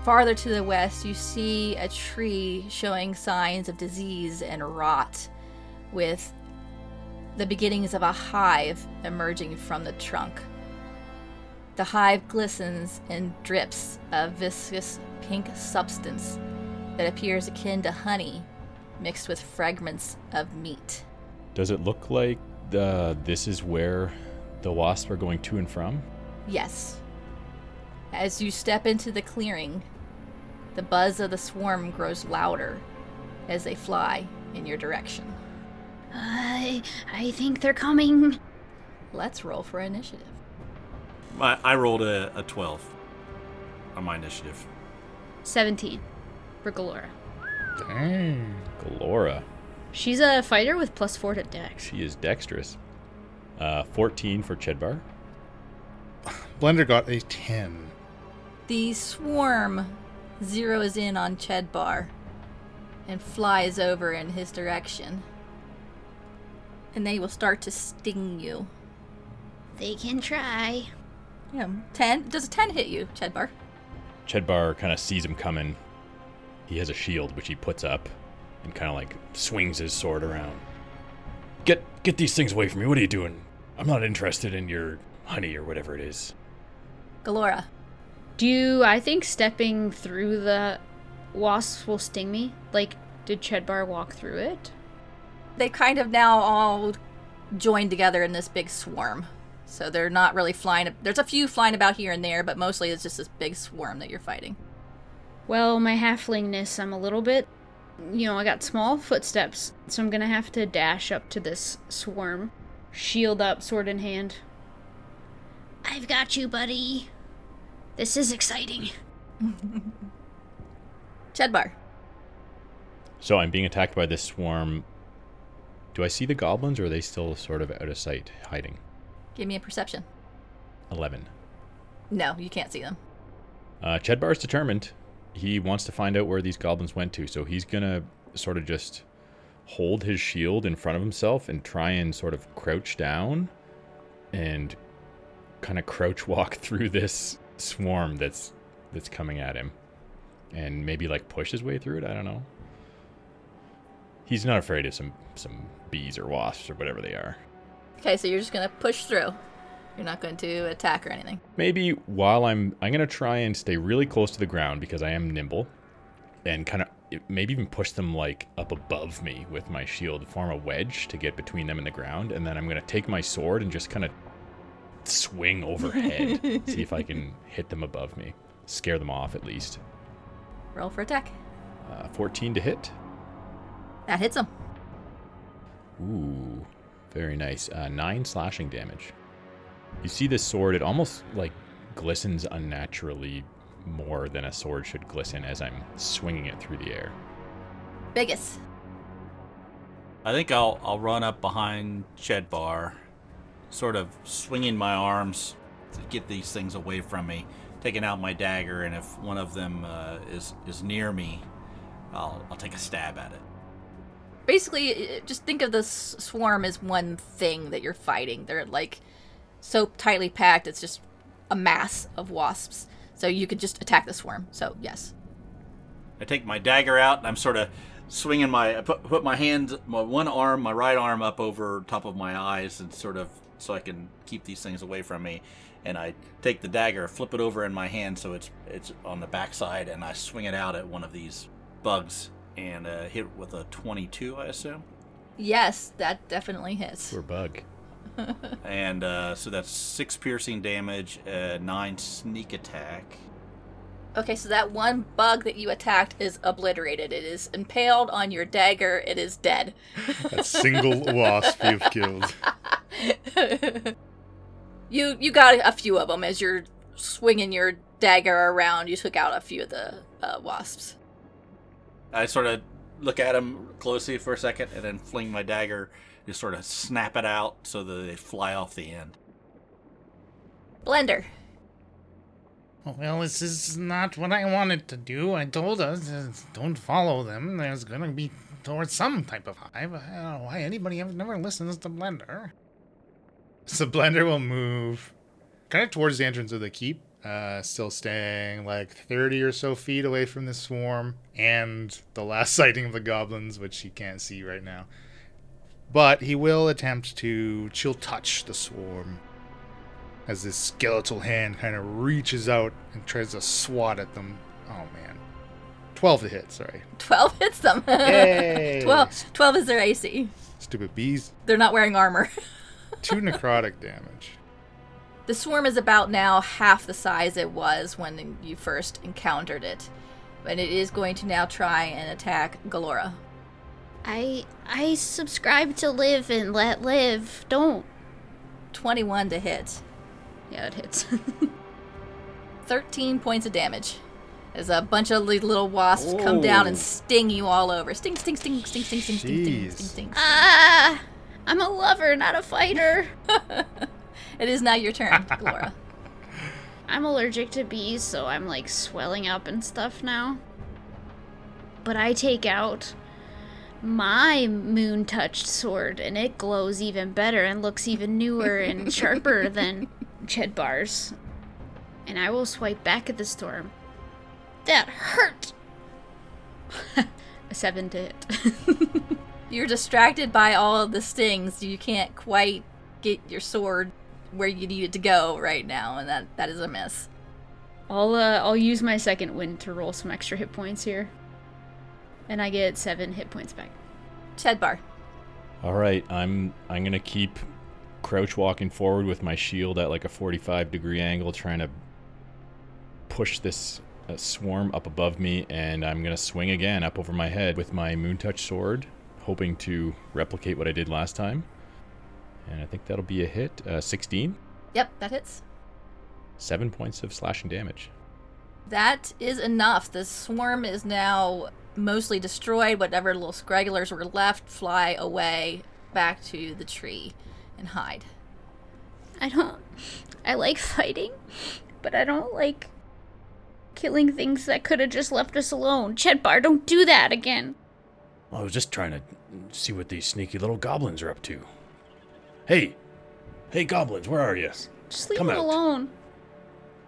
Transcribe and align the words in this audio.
farther 0.05 0.35
to 0.35 0.49
the 0.51 0.63
west, 0.63 1.07
you 1.07 1.15
see 1.15 1.75
a 1.77 1.89
tree 1.89 2.67
showing 2.69 3.15
signs 3.15 3.69
of 3.69 3.79
disease 3.79 4.43
and 4.43 4.77
rot, 4.77 5.29
with 5.93 6.33
the 7.39 7.47
beginnings 7.47 7.95
of 7.95 8.03
a 8.03 8.13
hive 8.13 8.87
emerging 9.05 9.57
from 9.57 9.85
the 9.85 9.93
trunk. 9.93 10.41
The 11.77 11.85
hive 11.85 12.27
glistens 12.29 13.03
and 13.11 13.35
drips 13.43 13.99
a 14.11 14.29
viscous 14.29 14.99
pink 15.21 15.47
substance 15.55 16.39
that 16.97 17.07
appears 17.07 17.49
akin 17.49 17.83
to 17.83 17.93
honey 17.93 18.43
mixed 19.01 19.29
with 19.29 19.41
fragments 19.41 20.17
of 20.33 20.55
meat. 20.55 21.05
Does 21.55 21.71
it 21.71 21.85
look 21.85 22.09
like 22.09 22.39
uh, 22.75 23.15
this 23.25 23.47
is 23.47 23.62
where 23.62 24.11
the 24.62 24.73
wasps 24.73 25.11
are 25.11 25.17
going 25.17 25.41
to 25.41 25.59
and 25.59 25.71
from? 25.71 26.03
Yes. 26.49 26.99
As 28.12 28.41
you 28.41 28.51
step 28.51 28.87
into 28.87 29.12
the 29.12 29.21
clearing, 29.21 29.83
the 30.77 30.83
buzz 30.83 31.21
of 31.21 31.31
the 31.31 31.39
swarm 31.39 31.91
grows 31.91 32.25
louder 32.25 32.81
as 33.49 33.65
they 33.65 33.75
fly 33.75 34.27
in 34.55 34.65
your 34.65 34.79
direction. 34.79 35.25
I 36.15 36.83
I 37.12 37.33
think 37.33 37.61
they're 37.61 37.75
coming. 37.75 38.39
Let's 39.12 39.45
roll 39.45 39.62
for 39.62 39.81
initiative. 39.81 40.27
I, 41.40 41.59
I 41.64 41.75
rolled 41.75 42.03
a, 42.03 42.37
a 42.38 42.42
12 42.42 42.83
on 43.96 44.05
my 44.05 44.16
initiative. 44.16 44.66
17 45.42 46.01
for 46.62 46.72
Gelora. 46.72 47.09
Dang. 47.79 48.55
Gelora. 48.83 49.42
She's 49.92 50.20
a 50.20 50.42
fighter 50.42 50.77
with 50.77 50.94
plus 50.94 51.16
4 51.16 51.35
to 51.35 51.42
dex. 51.44 51.85
She 51.85 52.03
is 52.03 52.16
dexterous. 52.16 52.77
Uh, 53.59 53.85
14 53.85 54.42
for 54.42 54.57
Chedbar. 54.57 55.01
Blender 56.61 56.87
got 56.87 57.09
a 57.09 57.20
10. 57.20 57.90
The 58.66 58.92
swarm 58.92 59.96
zeroes 60.42 60.96
in 60.96 61.16
on 61.16 61.37
Chedbar 61.37 62.09
and 63.09 63.22
flies 63.22 63.79
over 63.79 64.12
in 64.12 64.31
his 64.31 64.51
direction. 64.51 65.22
And 66.94 67.07
they 67.07 67.18
will 67.18 67.29
start 67.29 67.61
to 67.62 67.70
sting 67.70 68.40
you. 68.40 68.66
They 69.79 69.94
can 69.94 70.20
try. 70.20 70.88
Yeah, 71.53 71.69
10. 71.95 72.29
Does 72.29 72.47
a 72.47 72.51
10 72.51 72.71
hit 72.71 72.87
you, 72.87 73.09
Chedbar? 73.15 73.49
Chedbar 74.27 74.77
kind 74.77 74.93
of 74.93 74.99
sees 74.99 75.25
him 75.25 75.35
coming. 75.35 75.77
He 76.67 76.79
has 76.79 76.91
a 76.91 76.95
shield 76.95 77.35
which 77.37 77.49
he 77.49 77.55
puts 77.55 77.85
up 77.85 78.09
and 78.65 78.75
kind 78.75 78.89
of 78.89 78.97
like 78.97 79.15
swings 79.33 79.79
his 79.79 79.93
sword 79.93 80.25
around. 80.25 80.59
Get 81.65 81.83
Get 82.07 82.19
these 82.19 82.35
things 82.35 82.53
away 82.53 82.69
from 82.69 82.83
me. 82.83 82.87
What 82.87 82.99
are 82.99 83.01
you 83.01 83.09
doing? 83.09 83.41
I'm 83.77 83.87
not 83.89 84.05
interested 84.05 84.55
in 84.55 84.69
your 84.69 85.01
honey 85.25 85.57
or 85.57 85.65
whatever 85.65 85.95
it 85.95 86.01
is. 86.01 86.35
Gelora. 87.25 87.65
Do 88.37 88.85
I 88.85 89.01
think 89.01 89.25
stepping 89.25 89.91
through 89.91 90.41
the 90.43 90.79
wasps 91.35 91.85
will 91.85 91.99
sting 91.99 92.31
me? 92.31 92.55
Like, 92.73 92.95
did 93.25 93.43
Chedbar 93.43 93.87
walk 93.87 94.15
through 94.15 94.39
it? 94.39 94.71
They 95.57 95.69
kind 95.69 95.99
of 95.99 96.11
now 96.11 96.39
all 96.39 96.93
join 97.57 97.89
together 97.89 98.23
in 98.23 98.31
this 98.31 98.47
big 98.47 98.71
swarm. 98.71 99.27
So 99.67 99.91
they're 99.91 100.09
not 100.09 100.35
really 100.35 100.53
flying. 100.53 100.95
There's 101.03 101.19
a 101.19 101.25
few 101.25 101.49
flying 101.49 101.75
about 101.75 101.97
here 101.97 102.13
and 102.13 102.25
there, 102.25 102.43
but 102.43 102.57
mostly 102.57 102.91
it's 102.91 103.03
just 103.03 103.17
this 103.19 103.29
big 103.29 103.57
swarm 103.57 103.99
that 103.99 104.09
you're 104.09 104.21
fighting. 104.21 104.57
Well, 105.49 105.81
my 105.81 105.97
halflingness, 105.97 106.79
I'm 106.81 106.93
a 106.93 106.99
little 106.99 107.21
bit. 107.21 107.49
You 108.13 108.27
know, 108.27 108.39
I 108.39 108.45
got 108.45 108.63
small 108.63 108.97
footsteps, 108.97 109.73
so 109.89 110.03
I'm 110.03 110.11
gonna 110.11 110.27
have 110.27 110.53
to 110.53 110.67
dash 110.67 111.11
up 111.11 111.29
to 111.31 111.41
this 111.41 111.79
swarm. 111.89 112.53
Shield 112.93 113.43
up, 113.43 113.63
sword 113.63 113.89
in 113.89 113.99
hand. 113.99 114.37
I've 115.85 116.09
got 116.09 116.37
you, 116.37 116.49
buddy. 116.49 117.11
This 117.97 118.17
is 118.17 118.33
exciting. 118.33 118.91
Chedbar. 121.35 121.73
So 123.21 123.39
I'm 123.39 123.51
being 123.51 123.67
attacked 123.67 123.95
by 123.95 124.07
this 124.07 124.23
swarm. 124.23 124.85
Do 125.95 126.05
I 126.05 126.09
see 126.09 126.27
the 126.27 126.35
goblins 126.35 126.79
or 126.79 126.87
are 126.87 126.89
they 126.89 127.01
still 127.01 127.35
sort 127.35 127.63
of 127.63 127.71
out 127.73 127.89
of 127.89 127.99
sight, 127.99 128.31
hiding? 128.49 128.79
Give 129.37 129.46
me 129.46 129.55
a 129.57 129.61
perception. 129.61 130.03
11. 130.90 131.29
No, 132.11 132.35
you 132.38 132.49
can't 132.49 132.72
see 132.72 132.81
them. 132.81 132.96
Uh, 133.83 133.99
Chedbar's 133.99 134.38
determined. 134.38 134.90
He 135.35 135.59
wants 135.59 135.85
to 135.85 135.92
find 135.92 136.16
out 136.16 136.27
where 136.27 136.40
these 136.40 136.57
goblins 136.57 136.96
went 136.96 137.12
to, 137.14 137.27
so 137.27 137.44
he's 137.44 137.64
gonna 137.64 138.03
sort 138.35 138.57
of 138.57 138.64
just 138.64 139.05
hold 139.66 140.05
his 140.05 140.20
shield 140.20 140.64
in 140.64 140.77
front 140.77 140.96
of 140.96 141.03
himself 141.03 141.49
and 141.49 141.62
try 141.62 141.90
and 141.90 142.14
sort 142.14 142.33
of 142.33 142.53
crouch 142.55 142.96
down 142.96 143.49
and 144.33 144.75
kind 145.61 145.79
of 145.79 145.87
crouch 145.87 146.27
walk 146.29 146.55
through 146.55 146.88
this 146.88 147.38
swarm 147.59 148.16
that's 148.16 148.53
that's 148.92 149.09
coming 149.09 149.40
at 149.40 149.57
him 149.57 149.72
and 150.53 150.85
maybe 150.87 151.09
like 151.09 151.29
push 151.29 151.51
his 151.51 151.62
way 151.62 151.79
through 151.79 151.99
it 151.99 152.05
i 152.05 152.12
don't 152.14 152.25
know 152.25 152.42
he's 154.27 154.44
not 154.44 154.59
afraid 154.59 154.87
of 154.87 154.94
some 154.94 155.12
some 155.35 155.66
bees 155.90 156.18
or 156.18 156.27
wasps 156.27 156.70
or 156.70 156.75
whatever 156.75 157.01
they 157.01 157.14
are 157.14 157.37
Okay, 157.99 158.17
so 158.17 158.29
you're 158.29 158.39
just 158.41 158.53
gonna 158.53 158.69
push 158.69 159.05
through. 159.05 159.31
You're 159.97 160.05
not 160.05 160.21
going 160.21 160.37
to 160.39 160.67
attack 160.69 161.07
or 161.07 161.11
anything. 161.11 161.41
maybe 161.57 161.91
while 162.05 162.45
i'm 162.45 162.77
i'm 162.83 162.93
gonna 162.93 163.07
try 163.07 163.39
and 163.39 163.57
stay 163.57 163.79
really 163.79 164.05
close 164.05 164.31
to 164.33 164.39
the 164.39 164.45
ground 164.45 164.79
because 164.79 165.03
i 165.03 165.09
am 165.09 165.31
nimble 165.31 165.67
and 166.45 166.67
kind 166.67 166.83
of 166.83 166.89
maybe 167.29 167.55
even 167.55 167.67
push 167.67 167.93
them 167.93 168.15
like 168.15 168.47
up 168.59 168.73
above 168.73 169.23
me 169.23 169.47
with 169.51 169.71
my 169.71 169.87
shield 169.87 170.29
form 170.29 170.51
a 170.51 170.57
wedge 170.57 171.09
to 171.09 171.17
get 171.17 171.35
between 171.35 171.67
them 171.67 171.79
and 171.79 171.87
the 171.87 171.91
ground 171.91 172.31
and 172.31 172.47
then 172.47 172.59
i'm 172.59 172.69
gonna 172.69 172.83
take 172.83 173.09
my 173.09 173.23
sword 173.23 173.63
and 173.63 173.73
just 173.73 173.89
kind 173.89 174.05
of 174.05 174.11
swing 175.05 175.65
overhead 175.65 176.41
see 176.69 176.83
if 176.83 176.93
i 176.93 177.03
can 177.03 177.33
hit 177.47 177.71
them 177.71 177.83
above 177.83 178.15
me 178.19 178.35
scare 178.67 178.99
them 178.99 179.09
off 179.09 179.35
at 179.35 179.47
least 179.47 179.79
Roll 180.75 180.91
for 180.91 181.01
attack. 181.01 181.31
uh, 181.91 182.07
14 182.09 182.53
to 182.53 182.61
hit 182.61 182.91
That 184.07 184.19
hits 184.21 184.35
them. 184.35 184.47
Ooh, 186.03 186.67
very 187.17 187.37
nice. 187.37 187.71
Uh, 187.71 187.89
nine 187.89 188.25
slashing 188.25 188.69
damage. 188.69 189.13
You 190.03 190.09
see 190.09 190.27
this 190.27 190.43
sword, 190.43 190.75
it 190.75 190.83
almost 190.83 191.25
like 191.35 191.53
glistens 191.95 192.45
unnaturally 192.51 193.43
more 193.87 194.29
than 194.29 194.45
a 194.45 194.53
sword 194.53 194.87
should 194.87 195.09
glisten 195.09 195.45
as 195.45 195.63
I'm 195.63 195.83
swinging 195.97 196.47
it 196.47 196.61
through 196.61 196.77
the 196.79 196.93
air. 196.93 197.11
Biggus. 198.15 198.59
I 200.25 200.33
think 200.33 200.51
I'll 200.51 200.79
I'll 200.83 200.99
run 200.99 201.23
up 201.23 201.41
behind 201.41 202.05
Chedbar, 202.19 202.93
sort 203.71 203.97
of 203.97 204.09
swinging 204.25 204.77
my 204.77 204.93
arms 204.93 205.57
to 205.93 206.01
get 206.11 206.29
these 206.29 206.53
things 206.53 206.75
away 206.75 207.01
from 207.01 207.27
me, 207.29 207.47
taking 207.81 208.05
out 208.05 208.21
my 208.21 208.33
dagger, 208.33 208.83
and 208.83 208.95
if 208.95 209.19
one 209.21 209.39
of 209.39 209.55
them 209.55 209.85
uh, 209.85 210.19
is 210.33 210.53
is 210.67 210.83
near 210.83 211.13
me, 211.13 211.41
I'll 212.13 212.45
I'll 212.51 212.57
take 212.57 212.75
a 212.75 212.79
stab 212.79 213.17
at 213.17 213.33
it. 213.33 213.41
Basically, 214.47 215.21
just 215.27 215.45
think 215.45 215.61
of 215.61 215.73
the 215.73 215.83
swarm 215.83 216.65
as 216.65 216.83
one 216.83 217.17
thing 217.17 217.71
that 217.71 217.83
you're 217.83 217.95
fighting. 217.95 218.47
They're 218.47 218.65
like 218.65 219.01
so 219.61 219.87
tightly 219.99 220.29
packed, 220.29 220.67
it's 220.67 220.81
just 220.81 221.01
a 221.51 221.57
mass 221.57 222.09
of 222.17 222.31
wasps. 222.31 222.87
So 223.15 223.27
you 223.27 223.47
could 223.47 223.59
just 223.59 223.83
attack 223.83 224.07
the 224.07 224.13
swarm. 224.13 224.47
So, 224.51 224.77
yes. 224.81 225.15
I 226.21 226.25
take 226.25 226.45
my 226.45 226.59
dagger 226.59 226.99
out 226.99 227.19
and 227.19 227.27
I'm 227.27 227.37
sort 227.37 227.57
of 227.57 227.69
swinging 228.09 228.51
my 228.51 228.79
I 228.79 228.81
put, 228.83 229.03
put 229.03 229.25
my 229.25 229.37
hand 229.37 229.79
my 229.87 230.01
one 230.01 230.29
arm 230.29 230.63
my 230.63 230.73
right 230.73 230.97
arm 230.97 231.23
up 231.23 231.41
over 231.41 231.85
top 231.89 232.05
of 232.05 232.17
my 232.17 232.39
eyes 232.39 232.79
and 232.79 232.95
sort 232.95 233.17
of 233.17 233.29
so 233.59 233.75
I 233.75 233.81
can 233.81 234.09
keep 234.27 234.45
these 234.45 234.63
things 234.63 234.83
away 234.83 235.03
from 235.03 235.25
me 235.25 235.43
and 235.85 235.99
I 235.99 236.15
take 236.41 236.61
the 236.61 236.69
dagger 236.69 237.09
flip 237.09 237.35
it 237.35 237.41
over 237.41 237.65
in 237.65 237.75
my 237.75 237.89
hand 237.89 238.19
so 238.19 238.33
it's 238.33 238.51
it's 238.69 238.93
on 239.05 239.19
the 239.19 239.27
backside 239.27 239.89
and 239.89 240.05
I 240.05 240.13
swing 240.13 240.45
it 240.45 240.55
out 240.55 240.77
at 240.77 240.87
one 240.87 241.03
of 241.03 241.13
these 241.13 241.49
bugs 241.83 242.31
and 242.57 242.87
uh, 242.87 243.05
hit 243.05 243.37
with 243.37 243.55
a 243.55 243.64
22 243.71 244.37
I 244.37 244.47
assume 244.47 244.83
Yes, 245.38 245.92
that 245.99 246.27
definitely 246.29 246.77
hits. 246.77 247.11
Poor 247.12 247.21
bug. 247.21 247.61
and 248.64 249.05
uh, 249.05 249.35
so 249.35 249.51
that's 249.51 249.71
six 249.71 250.16
piercing 250.16 250.62
damage 250.62 251.21
uh, 251.27 251.59
nine 251.61 251.99
sneak 251.99 252.55
attack 252.55 253.19
Okay, 254.16 254.35
so 254.35 254.49
that 254.49 254.71
one 254.71 255.05
bug 255.14 255.45
that 255.45 255.57
you 255.57 255.69
attacked 255.69 256.14
is 256.19 256.38
obliterated. 256.42 257.12
It 257.12 257.23
is 257.23 257.51
impaled 257.53 258.09
on 258.09 258.31
your 258.31 258.47
dagger. 258.47 259.03
It 259.07 259.19
is 259.19 259.37
dead. 259.37 259.75
That 260.31 260.47
single 260.47 261.01
wasp 261.01 261.62
you've 261.62 261.83
killed. 261.90 262.35
You 264.88 265.16
you 265.21 265.33
got 265.33 265.59
a 265.62 265.73
few 265.73 265.99
of 265.99 266.09
them 266.09 266.25
as 266.25 266.40
you're 266.40 266.64
swinging 266.95 267.53
your 267.53 267.73
dagger 268.01 268.35
around. 268.35 268.88
You 268.88 268.97
took 268.97 269.16
out 269.16 269.37
a 269.37 269.40
few 269.40 269.64
of 269.64 269.69
the 269.69 269.99
uh, 270.23 270.40
wasps. 270.42 270.97
I 272.12 272.27
sort 272.27 272.47
of 272.47 272.62
look 273.01 273.21
at 273.21 273.35
him 273.35 273.69
closely 273.79 274.19
for 274.19 274.33
a 274.33 274.38
second 274.38 274.71
and 274.75 274.83
then 274.83 274.99
fling 274.99 275.31
my 275.31 275.42
dagger, 275.42 275.90
just 276.27 276.40
sort 276.40 276.55
of 276.55 276.64
snap 276.64 277.16
it 277.16 277.25
out 277.25 277.57
so 277.62 277.83
that 277.85 278.07
they 278.07 278.16
fly 278.16 278.55
off 278.55 278.75
the 278.75 278.90
end. 278.90 279.16
Blender. 280.85 281.25
Well, 282.85 283.21
this 283.21 283.42
is 283.42 283.77
not 283.77 284.16
what 284.16 284.33
I 284.33 284.45
wanted 284.45 284.87
to 284.88 284.97
do. 284.97 285.35
I 285.35 285.45
told 285.45 285.81
us 285.81 286.09
uh, 286.09 286.31
don't 286.53 286.77
follow 286.77 287.25
them. 287.25 287.57
There's 287.57 287.83
gonna 287.83 288.12
be 288.12 288.31
towards 288.62 288.92
some 288.92 289.25
type 289.25 289.49
of 289.49 289.57
hive. 289.57 289.92
I 289.92 289.99
don't 289.99 290.23
know 290.23 290.45
why 290.45 290.61
anybody 290.62 291.01
ever 291.01 291.12
never 291.12 291.37
listens 291.38 291.77
to 291.79 291.88
Blender. 291.88 292.53
So 293.69 293.85
Blender 293.85 294.25
will 294.25 294.38
move 294.38 295.12
kind 295.71 295.83
of 295.83 295.90
towards 295.90 296.19
the 296.19 296.25
entrance 296.25 296.53
of 296.53 296.61
the 296.61 296.71
keep, 296.71 297.01
uh, 297.27 297.61
still 297.62 297.91
staying 297.91 298.65
like 298.65 298.91
30 298.91 299.43
or 299.43 299.53
so 299.53 299.75
feet 299.75 300.05
away 300.05 300.25
from 300.25 300.47
the 300.47 300.55
swarm 300.55 301.17
and 301.37 302.01
the 302.15 302.25
last 302.25 302.53
sighting 302.55 302.87
of 302.87 302.93
the 302.93 303.01
goblins, 303.01 303.59
which 303.59 303.79
he 303.81 303.91
can't 303.91 304.21
see 304.21 304.43
right 304.43 304.62
now. 304.62 304.87
But 305.93 306.23
he 306.23 306.35
will 306.35 306.69
attempt 306.69 307.17
to 307.19 307.69
chill 307.71 307.95
touch 307.95 308.45
the 308.45 308.55
swarm 308.55 309.19
as 310.29 310.43
this 310.43 310.57
skeletal 310.57 311.21
hand 311.21 311.59
kind 311.59 311.77
of 311.77 311.99
reaches 311.99 312.49
out 312.49 312.73
and 312.93 313.07
tries 313.07 313.33
to 313.33 313.41
swat 313.41 313.99
at 313.99 314.15
them. 314.15 314.39
Oh 314.69 314.85
man. 314.95 315.19
12 315.95 316.21
to 316.23 316.29
hit, 316.29 316.53
sorry. 316.53 316.83
12 316.99 317.39
hits 317.39 317.59
them. 317.61 317.83
Yay! 317.89 318.81
12, 318.85 319.33
12 319.33 319.57
is 319.57 319.67
their 319.67 319.81
AC. 319.81 320.29
Stupid 320.59 320.95
bees. 320.95 321.33
They're 321.47 321.57
not 321.57 321.73
wearing 321.73 321.97
armor. 321.97 322.31
Two 323.03 323.17
necrotic 323.17 323.81
damage. 323.81 324.36
The 325.27 325.35
swarm 325.35 325.67
is 325.67 325.77
about 325.77 326.11
now 326.11 326.41
half 326.41 326.87
the 326.87 326.95
size 326.95 327.37
it 327.37 327.51
was 327.51 327.99
when 327.99 328.39
you 328.43 328.57
first 328.57 329.01
encountered 329.03 329.65
it. 329.65 329.91
But 330.45 330.59
it 330.61 330.71
is 330.71 330.91
going 330.91 331.17
to 331.17 331.27
now 331.27 331.45
try 331.47 331.85
and 331.85 332.11
attack 332.11 332.59
Gelora. 332.69 333.12
I 334.05 334.45
I 334.69 334.95
subscribe 334.95 335.75
to 335.77 335.91
live 335.91 336.31
and 336.31 336.53
let 336.53 336.83
live. 336.83 337.45
Don't. 337.49 337.85
21 338.73 339.31
to 339.31 339.39
hit. 339.41 339.81
Yeah, 340.51 340.67
it 340.67 340.75
hits. 340.75 341.07
13 342.67 343.19
points 343.19 343.47
of 343.47 343.53
damage. 343.53 343.97
As 344.55 344.71
a 344.71 344.81
bunch 344.81 345.11
of 345.11 345.25
li- 345.25 345.41
little 345.41 345.69
wasps 345.69 346.15
come 346.23 346.41
down 346.41 346.67
and 346.67 346.79
sting 346.79 347.29
you 347.31 347.47
all 347.47 347.71
over. 347.71 347.93
Sting, 347.95 348.17
sting, 348.17 348.37
sting, 348.37 348.65
sting, 348.65 348.83
sting, 348.85 349.01
sting, 349.01 349.19
sting, 349.19 349.45
sting, 349.45 349.65
Jeez. 349.67 349.73
sting, 349.73 349.87
sting. 349.87 350.12
Ah, 350.17 351.03
I'm 351.47 351.61
a 351.61 351.69
lover, 351.69 352.15
not 352.17 352.35
a 352.37 352.43
fighter. 352.43 353.07
It 354.38 354.49
is 354.49 354.62
now 354.62 354.75
your 354.75 354.92
turn, 354.92 355.11
Gelora. 355.29 355.72
I'm 356.88 357.05
allergic 357.05 357.51
to 357.53 357.64
bees, 357.64 358.03
so 358.03 358.27
I'm 358.27 358.46
like 358.46 358.68
swelling 358.68 359.27
up 359.27 359.46
and 359.46 359.64
stuff 359.64 360.03
now. 360.03 360.38
But 361.85 361.96
I 361.96 362.12
take 362.12 362.46
out 362.46 362.94
my 363.83 364.46
moon 364.46 365.05
touched 365.05 365.46
sword 365.46 366.01
and 366.01 366.16
it 366.16 366.38
glows 366.38 366.81
even 366.81 367.12
better 367.12 367.44
and 367.44 367.62
looks 367.62 367.87
even 367.87 368.18
newer 368.18 368.59
and 368.59 368.92
sharper 368.92 369.49
than 369.49 369.88
Chedbar's. 370.27 371.12
And 372.07 372.18
I 372.18 372.31
will 372.31 372.46
swipe 372.46 372.83
back 372.85 373.11
at 373.11 373.18
the 373.18 373.25
storm. 373.25 373.70
That 374.64 374.88
hurt! 374.88 375.53
a 377.51 377.55
seven 377.55 377.88
to 377.90 377.99
hit. 377.99 378.27
You're 379.51 379.66
distracted 379.66 380.33
by 380.33 380.55
all 380.55 380.83
of 380.83 380.92
the 380.92 381.03
stings. 381.03 381.62
You 381.62 381.79
can't 381.79 382.14
quite 382.16 382.64
get 383.01 383.20
your 383.29 383.40
sword 383.40 383.92
where 384.33 384.49
you 384.49 384.67
need 384.67 384.85
it 384.85 384.93
to 384.93 384.99
go 384.99 385.39
right 385.39 385.67
now, 385.67 385.99
and 385.99 386.09
that, 386.09 386.27
that 386.37 386.49
is 386.49 386.61
a 386.61 386.69
miss. 386.69 387.09
I'll 387.89 388.15
uh, 388.15 388.39
I'll 388.39 388.57
use 388.57 388.83
my 388.83 388.97
second 388.97 389.35
wind 389.35 389.61
to 389.61 389.73
roll 389.73 389.93
some 389.93 390.11
extra 390.11 390.37
hit 390.37 390.53
points 390.53 390.85
here, 390.85 391.09
and 392.29 392.43
I 392.43 392.51
get 392.51 392.77
seven 392.77 393.12
hit 393.12 393.31
points 393.31 393.53
back. 393.53 393.71
Chedbar. 394.37 394.79
All 395.62 395.75
right, 395.75 396.05
I'm 396.11 396.53
I'm 396.69 396.83
gonna 396.83 396.99
keep 396.99 397.39
crouch 398.03 398.37
walking 398.37 398.71
forward 398.71 399.07
with 399.07 399.23
my 399.23 399.35
shield 399.35 399.79
at 399.79 399.89
like 399.89 400.05
a 400.05 400.09
45 400.09 400.71
degree 400.71 401.01
angle, 401.01 401.33
trying 401.33 401.61
to 401.61 401.69
push 403.09 403.39
this 403.39 403.81
uh, 404.09 404.17
swarm 404.17 404.71
up 404.75 404.87
above 404.87 405.21
me, 405.21 405.47
and 405.49 405.85
I'm 405.85 406.03
gonna 406.03 406.17
swing 406.17 406.51
again 406.51 406.83
up 406.83 406.99
over 406.99 407.12
my 407.12 407.29
head 407.29 407.57
with 407.57 407.73
my 407.73 407.95
moon 407.95 408.17
touch 408.17 408.43
sword, 408.43 408.87
hoping 409.21 409.55
to 409.57 409.95
replicate 410.12 410.59
what 410.59 410.67
I 410.67 410.73
did 410.73 410.89
last 410.89 411.15
time. 411.15 411.45
And 412.51 412.61
I 412.63 412.67
think 412.67 412.87
that'll 412.87 413.05
be 413.05 413.23
a 413.25 413.27
hit. 413.27 413.63
Uh, 413.67 413.81
16, 413.81 414.37
Yep, 414.75 414.91
that 415.01 415.11
hits. 415.11 415.43
seven 416.39 416.71
points 416.71 417.03
of 417.03 417.13
slashing 417.13 417.49
damage. 417.49 417.91
That 418.69 419.15
is 419.21 419.39
enough. 419.39 419.91
The 419.91 420.05
swarm 420.05 420.65
is 420.65 420.85
now 420.85 421.49
mostly 421.77 422.19
destroyed. 422.21 422.79
Whatever 422.81 423.15
little 423.15 423.33
scragglers 423.33 423.91
were 423.93 424.05
left 424.05 424.49
fly 424.49 424.95
away 424.99 425.63
back 425.95 426.23
to 426.25 426.55
the 426.55 426.65
tree 426.65 427.13
and 427.59 427.69
hide. 427.69 428.05
I 429.21 429.29
don't. 429.31 429.63
I 430.25 430.35
like 430.35 430.59
fighting, 430.59 431.13
but 431.81 431.95
I 431.95 432.05
don't 432.05 432.35
like 432.35 432.67
killing 433.75 434.13
things 434.13 434.47
that 434.47 434.65
could 434.65 434.81
have 434.81 434.91
just 434.91 435.13
left 435.13 435.37
us 435.37 435.51
alone. 435.53 435.95
Chedbar, 435.95 436.43
don't 436.43 436.67
do 436.67 436.85
that 436.85 437.13
again. 437.13 437.55
I 438.33 438.43
was 438.43 438.53
just 438.53 438.73
trying 438.73 438.91
to 438.91 439.01
see 439.53 439.73
what 439.73 439.89
these 439.89 440.07
sneaky 440.07 440.39
little 440.39 440.57
goblins 440.57 441.03
are 441.03 441.11
up 441.11 441.23
to. 441.23 441.41
Hey, 442.47 442.77
hey, 443.51 443.65
goblins, 443.65 444.09
where 444.09 444.21
are 444.21 444.37
you? 444.37 444.51
Just 444.89 445.11
leave 445.11 445.19
Come 445.19 445.31
it 445.31 445.33
out. 445.33 445.39
alone. 445.41 445.89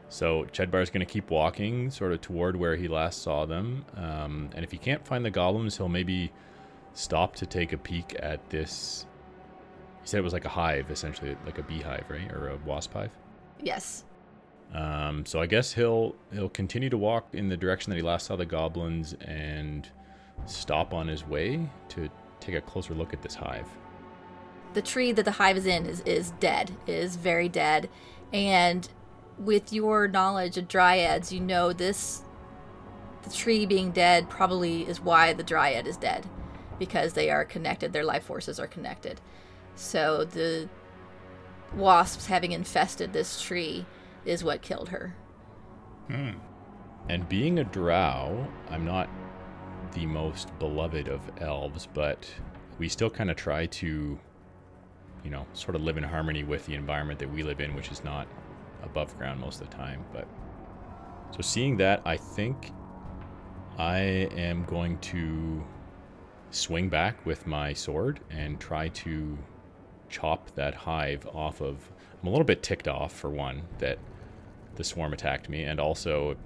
So 0.08 0.46
Chedbar's 0.52 0.88
going 0.88 1.04
to 1.04 1.12
keep 1.12 1.30
walking, 1.30 1.90
sort 1.90 2.12
of 2.12 2.20
toward 2.20 2.56
where 2.56 2.76
he 2.76 2.86
last 2.88 3.22
saw 3.22 3.44
them. 3.44 3.84
Um, 3.96 4.50
and 4.54 4.64
if 4.64 4.70
he 4.70 4.78
can't 4.78 5.04
find 5.06 5.24
the 5.24 5.30
goblins, 5.30 5.76
he'll 5.76 5.88
maybe 5.88 6.32
stop 6.94 7.34
to 7.36 7.46
take 7.46 7.72
a 7.72 7.78
peek 7.78 8.16
at 8.20 8.48
this. 8.50 9.04
He 10.00 10.06
said 10.06 10.18
it 10.18 10.22
was 10.22 10.32
like 10.32 10.44
a 10.44 10.48
hive, 10.50 10.90
essentially, 10.90 11.36
like 11.44 11.58
a 11.58 11.62
beehive, 11.64 12.04
right, 12.08 12.32
or 12.32 12.50
a 12.50 12.56
wasp 12.64 12.94
hive. 12.94 13.10
Yes. 13.60 14.04
Um, 14.72 15.26
so 15.26 15.40
I 15.40 15.46
guess 15.46 15.72
he'll 15.72 16.14
he'll 16.32 16.50
continue 16.50 16.90
to 16.90 16.98
walk 16.98 17.26
in 17.32 17.48
the 17.48 17.56
direction 17.56 17.90
that 17.90 17.96
he 17.96 18.02
last 18.02 18.26
saw 18.26 18.36
the 18.36 18.46
goblins 18.46 19.14
and 19.22 19.88
stop 20.46 20.94
on 20.94 21.08
his 21.08 21.26
way 21.26 21.68
to 21.88 22.08
take 22.38 22.54
a 22.54 22.60
closer 22.60 22.94
look 22.94 23.12
at 23.12 23.22
this 23.22 23.34
hive. 23.34 23.66
The 24.74 24.82
tree 24.82 25.12
that 25.12 25.24
the 25.24 25.32
hive 25.32 25.56
is 25.56 25.66
in 25.66 25.86
is, 25.86 26.00
is 26.00 26.32
dead, 26.40 26.72
is 26.86 27.16
very 27.16 27.48
dead. 27.48 27.88
And 28.32 28.88
with 29.38 29.72
your 29.72 30.08
knowledge 30.08 30.56
of 30.58 30.68
dryads, 30.68 31.32
you 31.32 31.40
know 31.40 31.72
this 31.72 32.22
the 33.22 33.30
tree 33.30 33.66
being 33.66 33.90
dead 33.90 34.28
probably 34.28 34.82
is 34.82 35.00
why 35.00 35.32
the 35.32 35.42
dryad 35.42 35.86
is 35.86 35.96
dead. 35.96 36.26
Because 36.78 37.14
they 37.14 37.30
are 37.30 37.44
connected, 37.44 37.92
their 37.92 38.04
life 38.04 38.24
forces 38.24 38.60
are 38.60 38.66
connected. 38.66 39.20
So 39.74 40.24
the 40.24 40.68
wasps 41.74 42.26
having 42.26 42.52
infested 42.52 43.12
this 43.12 43.40
tree 43.42 43.86
is 44.24 44.44
what 44.44 44.62
killed 44.62 44.88
her. 44.90 45.14
Hmm. 46.08 46.30
And 47.08 47.28
being 47.28 47.58
a 47.58 47.64
drow, 47.64 48.46
I'm 48.70 48.84
not 48.84 49.08
the 49.92 50.06
most 50.06 50.56
beloved 50.58 51.08
of 51.08 51.20
elves, 51.38 51.88
but 51.92 52.28
we 52.78 52.88
still 52.88 53.10
kind 53.10 53.30
of 53.30 53.36
try 53.36 53.66
to, 53.66 54.18
you 55.24 55.30
know, 55.30 55.46
sort 55.52 55.74
of 55.74 55.82
live 55.82 55.96
in 55.96 56.04
harmony 56.04 56.44
with 56.44 56.64
the 56.66 56.74
environment 56.74 57.18
that 57.18 57.30
we 57.30 57.42
live 57.42 57.60
in, 57.60 57.74
which 57.74 57.90
is 57.90 58.04
not 58.04 58.26
above 58.82 59.16
ground 59.18 59.40
most 59.40 59.60
of 59.60 59.68
the 59.68 59.76
time. 59.76 60.04
But 60.12 60.26
so 61.30 61.42
seeing 61.42 61.76
that, 61.78 62.02
I 62.04 62.16
think 62.16 62.72
I 63.78 63.98
am 63.98 64.64
going 64.64 64.98
to 64.98 65.64
swing 66.50 66.88
back 66.88 67.24
with 67.26 67.46
my 67.46 67.72
sword 67.72 68.20
and 68.30 68.58
try 68.58 68.88
to 68.88 69.36
chop 70.08 70.54
that 70.54 70.74
hive 70.74 71.26
off 71.34 71.60
of. 71.60 71.90
I'm 72.20 72.28
a 72.28 72.30
little 72.30 72.44
bit 72.44 72.62
ticked 72.62 72.88
off, 72.88 73.12
for 73.12 73.30
one, 73.30 73.62
that 73.78 73.98
the 74.74 74.84
swarm 74.84 75.12
attacked 75.12 75.48
me, 75.48 75.64
and 75.64 75.78
also 75.78 76.36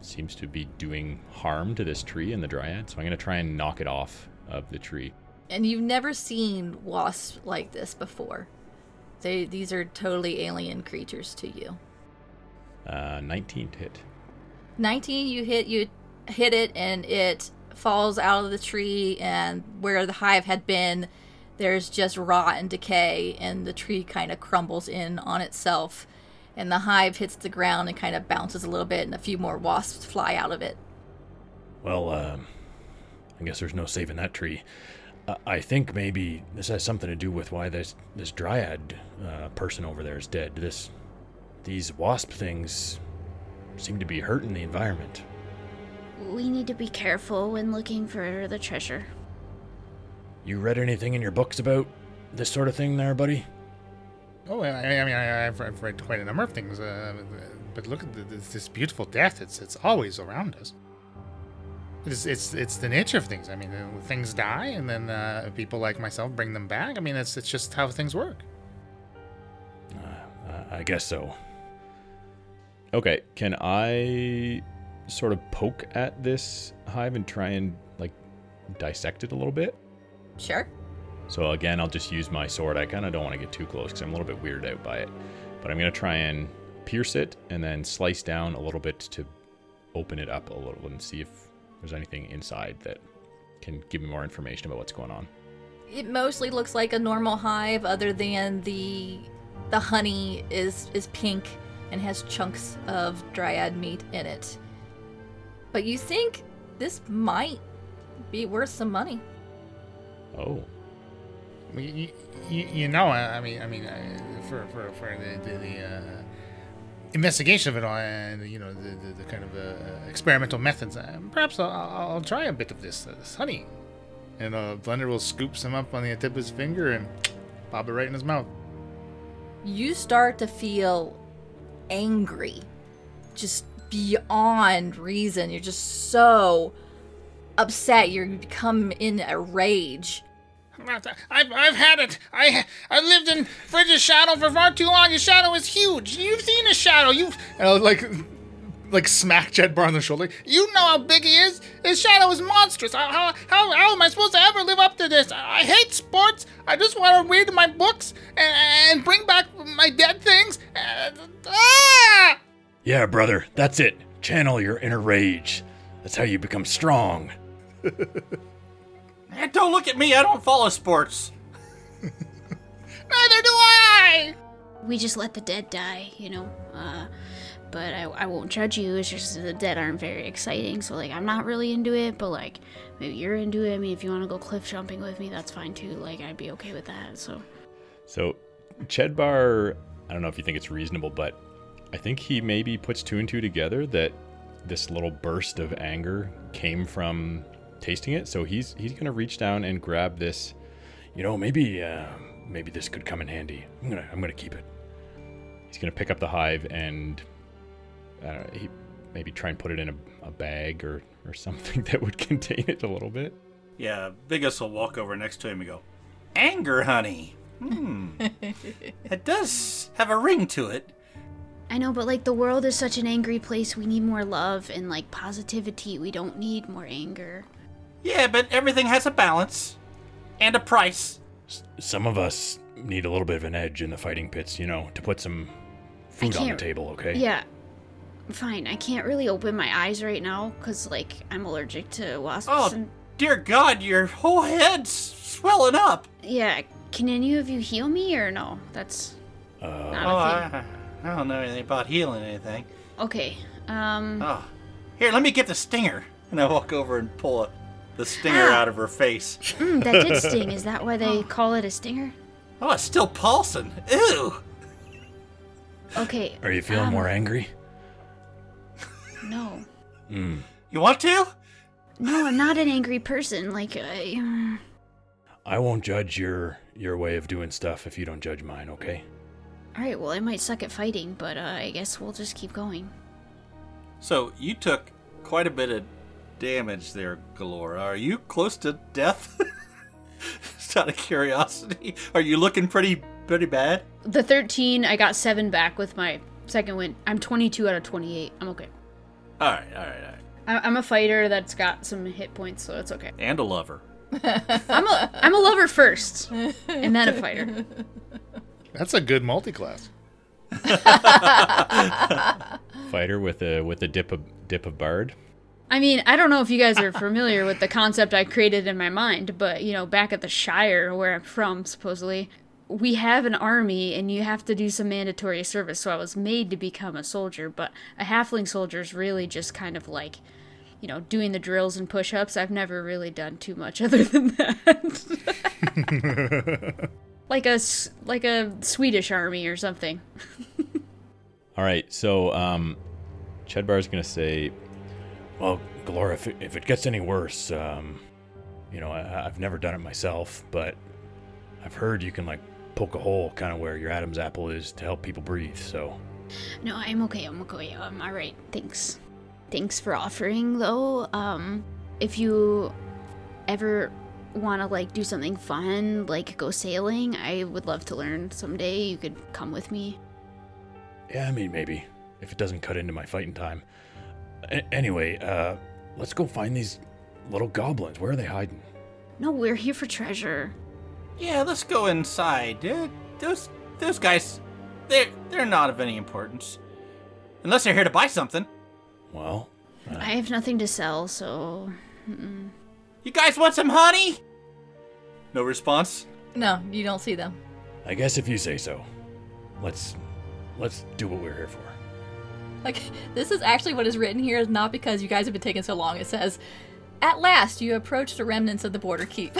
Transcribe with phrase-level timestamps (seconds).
[0.00, 2.90] seems to be doing harm to this tree and the dryad.
[2.90, 5.12] So I'm going to try and knock it off of the tree.
[5.50, 8.48] And you've never seen wasps like this before.
[9.20, 11.78] They these are totally alien creatures to you.
[12.86, 14.02] Uh, 19 to hit.
[14.78, 15.88] 19 you hit you
[16.28, 21.08] hit it and it falls out of the tree and where the hive had been
[21.56, 26.06] there's just rot and decay and the tree kind of crumbles in on itself
[26.56, 29.18] and the hive hits the ground and kind of bounces a little bit and a
[29.18, 30.76] few more wasps fly out of it
[31.82, 32.46] Well, um,
[33.40, 34.62] I guess there's no saving that tree.
[35.28, 39.48] Uh, I think maybe this has something to do with why this this dryad uh,
[39.50, 40.56] person over there is dead.
[40.56, 40.90] This
[41.64, 42.98] these wasp things
[43.76, 45.22] seem to be hurting the environment.
[46.30, 49.04] We need to be careful when looking for the treasure.
[50.46, 51.86] You read anything in your books about
[52.32, 53.44] this sort of thing, there, buddy?
[54.48, 57.12] Oh, I, I mean, I, I've, I've read quite a number of things, uh,
[57.74, 59.42] but look at the, this, this beautiful death.
[59.42, 60.72] It's it's always around us.
[62.06, 63.48] It's it's it's the nature of things.
[63.48, 66.96] I mean, uh, things die, and then uh, people like myself bring them back.
[66.96, 68.42] I mean, it's it's just how things work.
[69.94, 71.34] Uh, I guess so.
[72.94, 74.62] Okay, can I
[75.06, 78.12] sort of poke at this hive and try and like
[78.78, 79.74] dissect it a little bit?
[80.38, 80.68] sure
[81.26, 82.76] So again, I'll just use my sword.
[82.76, 84.72] I kind of don't want to get too close because I'm a little bit weirded
[84.72, 85.10] out by it.
[85.60, 86.48] But I'm going to try and
[86.84, 89.26] pierce it and then slice down a little bit to
[89.94, 91.47] open it up a little and see if
[91.80, 92.98] there's anything inside that
[93.60, 95.26] can give me more information about what's going on.
[95.90, 99.18] it mostly looks like a normal hive other than the
[99.70, 101.44] the honey is is pink
[101.90, 104.58] and has chunks of dryad meat in it.
[105.72, 106.44] But you think
[106.78, 107.60] this might
[108.30, 109.20] be worth some money?
[110.36, 110.62] Oh,
[111.70, 112.08] I mean, you,
[112.50, 115.80] you, you know, I I mean, I mean, uh, for for for the the, the
[115.80, 116.22] uh,
[117.14, 120.96] investigation of it all, and you know, the the, the kind of uh, experimental methods,
[120.96, 123.66] uh, perhaps I'll, I'll, I'll try a bit of this, uh, this honey,
[124.38, 127.06] and uh, Blender will scoop some up on the tip of his finger and
[127.70, 128.46] pop it right in his mouth.
[129.64, 131.16] you start to feel
[131.90, 132.60] angry
[133.34, 135.50] just beyond reason.
[135.50, 136.72] You're just so
[137.56, 138.10] upset.
[138.10, 140.22] You become in a rage
[140.86, 142.18] I've, I've had it.
[142.32, 145.10] I I lived in Fridge's shadow for far too long.
[145.10, 146.16] His shadow is huge.
[146.16, 147.10] You've seen his shadow.
[147.10, 148.04] You've and I'll, like
[148.90, 150.28] like smack Chedbar on the shoulder.
[150.44, 151.60] You know how big he is.
[151.84, 152.94] His shadow is monstrous.
[152.94, 155.32] How how how, how am I supposed to ever live up to this?
[155.32, 156.46] I, I hate sports.
[156.66, 160.58] I just want to read my books and, and bring back my dead things.
[160.74, 161.10] Uh,
[161.46, 162.38] ah!
[162.84, 163.98] Yeah, brother, that's it.
[164.22, 165.62] Channel your inner rage.
[166.02, 167.30] That's how you become strong.
[169.38, 170.14] Eh, don't look at me.
[170.14, 171.30] I don't follow sports.
[172.02, 174.34] Neither do I.
[174.84, 176.50] We just let the dead die, you know.
[176.74, 177.06] Uh,
[177.70, 178.96] but I, I won't judge you.
[178.96, 180.82] It's just the dead aren't very exciting.
[180.82, 182.58] So like I'm not really into it, but like
[182.98, 183.74] maybe you're into it.
[183.74, 185.92] I mean, if you want to go cliff jumping with me, that's fine too.
[185.92, 187.18] Like I'd be okay with that.
[187.18, 187.40] So
[188.06, 188.36] So,
[188.86, 189.76] Chedbar,
[190.08, 191.38] I don't know if you think it's reasonable, but
[191.92, 194.12] I think he maybe puts two and two together that
[194.64, 197.44] this little burst of anger came from
[197.80, 198.28] tasting it.
[198.28, 200.54] So he's he's gonna reach down and grab this.
[201.14, 202.06] You know, maybe uh,
[202.48, 203.64] maybe this could come in handy.
[203.82, 204.64] I'm gonna I'm gonna keep it.
[205.66, 207.20] He's gonna pick up the hive and
[208.24, 208.68] uh, he
[209.14, 212.64] maybe try and put it in a, a bag or or something that would contain
[212.66, 213.34] it a little bit.
[213.76, 215.80] Yeah, Biggus will walk over next to him and go,
[216.34, 217.36] Anger, honey.
[217.60, 218.08] Hmm.
[218.20, 220.90] it does have a ring to it.
[221.70, 223.76] I know, but like the world is such an angry place.
[223.76, 225.98] We need more love and like positivity.
[225.98, 227.44] We don't need more anger.
[228.02, 229.76] Yeah, but everything has a balance
[230.40, 231.20] and a price.
[231.78, 234.66] Some of us need a little bit of an edge in the fighting pits, you
[234.66, 235.48] know, to put some
[236.10, 237.14] food on the table, okay?
[237.16, 237.42] Yeah.
[238.30, 238.66] Fine.
[238.66, 242.50] I can't really open my eyes right now because like I'm allergic to wasps.
[242.52, 246.06] Oh, and dear God, your whole head's swelling up.
[246.22, 246.62] yeah.
[246.90, 248.58] Can any of you heal me or no?
[248.72, 249.14] That's
[249.60, 250.70] Uh, not Oh, a thing.
[251.04, 252.64] I, I don't know anything about healing anything.
[252.98, 253.36] Okay.
[253.68, 254.22] Um.
[254.22, 254.42] Oh,
[254.98, 256.04] here, let me get the stinger.
[256.30, 257.50] And I walk over and pull a,
[257.98, 258.62] the stinger Ah.
[258.62, 259.38] out of her face.
[259.58, 260.50] mm, that did sting.
[260.50, 262.12] Is that why they call it a stinger?
[262.62, 263.70] Oh, it's still pulsing.
[263.90, 264.32] Ew.
[265.96, 266.38] Okay.
[266.42, 267.48] are you feeling um, more angry?
[269.24, 269.62] No.
[270.10, 271.26] You want to?
[271.98, 273.52] No, I'm not an angry person.
[273.52, 274.58] Like I.
[275.44, 279.02] I won't judge your your way of doing stuff if you don't judge mine, okay?
[279.76, 279.98] All right.
[279.98, 282.88] Well, I might suck at fighting, but uh, I guess we'll just keep going.
[284.00, 284.92] So you took
[285.24, 285.82] quite a bit of
[286.38, 287.80] damage there, Gelora.
[287.80, 289.40] Are you close to death?
[290.58, 293.82] Just out of curiosity, are you looking pretty pretty bad?
[294.02, 296.96] The 13, I got 7 back with my second win.
[297.06, 298.32] I'm 22 out of 28.
[298.40, 298.66] I'm okay.
[299.40, 300.18] All right, all right, all right.
[300.46, 303.12] I- I'm a fighter that's got some hit points, so it's okay.
[303.18, 303.82] And a lover.
[304.24, 307.64] I'm a I'm a lover first, and then a fighter.
[308.72, 309.90] That's a good multi-class.
[312.90, 315.14] Fighter with a with a dip of dip of bard.
[315.70, 318.66] I mean, I don't know if you guys are familiar with the concept I created
[318.66, 322.30] in my mind, but you know, back at the Shire where I'm from, supposedly,
[322.68, 325.80] we have an army and you have to do some mandatory service.
[325.80, 329.54] So I was made to become a soldier, but a halfling soldier is really just
[329.54, 330.16] kind of like,
[330.80, 332.36] you know, doing the drills and push ups.
[332.36, 334.68] I've never really done too much other than that.
[337.28, 337.58] like a
[338.04, 340.00] like a Swedish army or something.
[341.56, 342.76] All right, so um,
[343.46, 344.52] Chedbar is gonna say,
[345.38, 348.00] Well, Gelora, if it, if it gets any worse, um,
[348.72, 350.74] you know, I, I've never done it myself, but
[351.64, 352.40] I've heard you can like
[352.74, 355.56] poke a hole kind of where your Adam's apple is to help people breathe.
[355.56, 355.98] So
[356.62, 357.24] No, I'm okay.
[357.24, 357.74] I'm okay.
[357.78, 358.34] I'm all right.
[358.52, 358.98] Thanks.
[359.50, 361.08] Thanks for offering, though.
[361.12, 361.64] Um,
[362.00, 362.72] if you
[363.46, 363.90] ever
[364.34, 368.82] want to like do something fun, like go sailing, I would love to learn someday.
[368.82, 369.98] You could come with me.
[371.12, 371.84] yeah, I mean maybe
[372.20, 373.62] if it doesn't cut into my fighting time.
[374.44, 375.56] A- anyway, uh,
[375.96, 376.78] let's go find these
[377.30, 378.00] little goblins.
[378.00, 378.60] Where are they hiding?
[379.18, 380.54] No, we're here for treasure.
[381.18, 382.64] Yeah, let's go inside.
[382.64, 383.48] Uh, those
[383.78, 384.40] those guys,
[384.88, 386.58] they're they're not of any importance,
[387.44, 388.46] unless they're here to buy something.
[389.12, 389.48] Well,
[389.90, 391.70] I have nothing to sell, so
[392.06, 394.18] You guys want some honey?
[395.34, 396.06] No response.
[396.34, 397.34] No, you don't see them.
[397.86, 398.84] I guess if you say so.
[399.62, 399.96] Let's
[400.58, 401.60] let's do what we're here for.
[402.64, 402.82] Like,
[403.14, 405.62] this is actually what is written here, is not because you guys have been taking
[405.62, 405.96] so long.
[405.96, 406.38] It says,
[407.00, 409.36] At last, you approach the remnants of the border keep.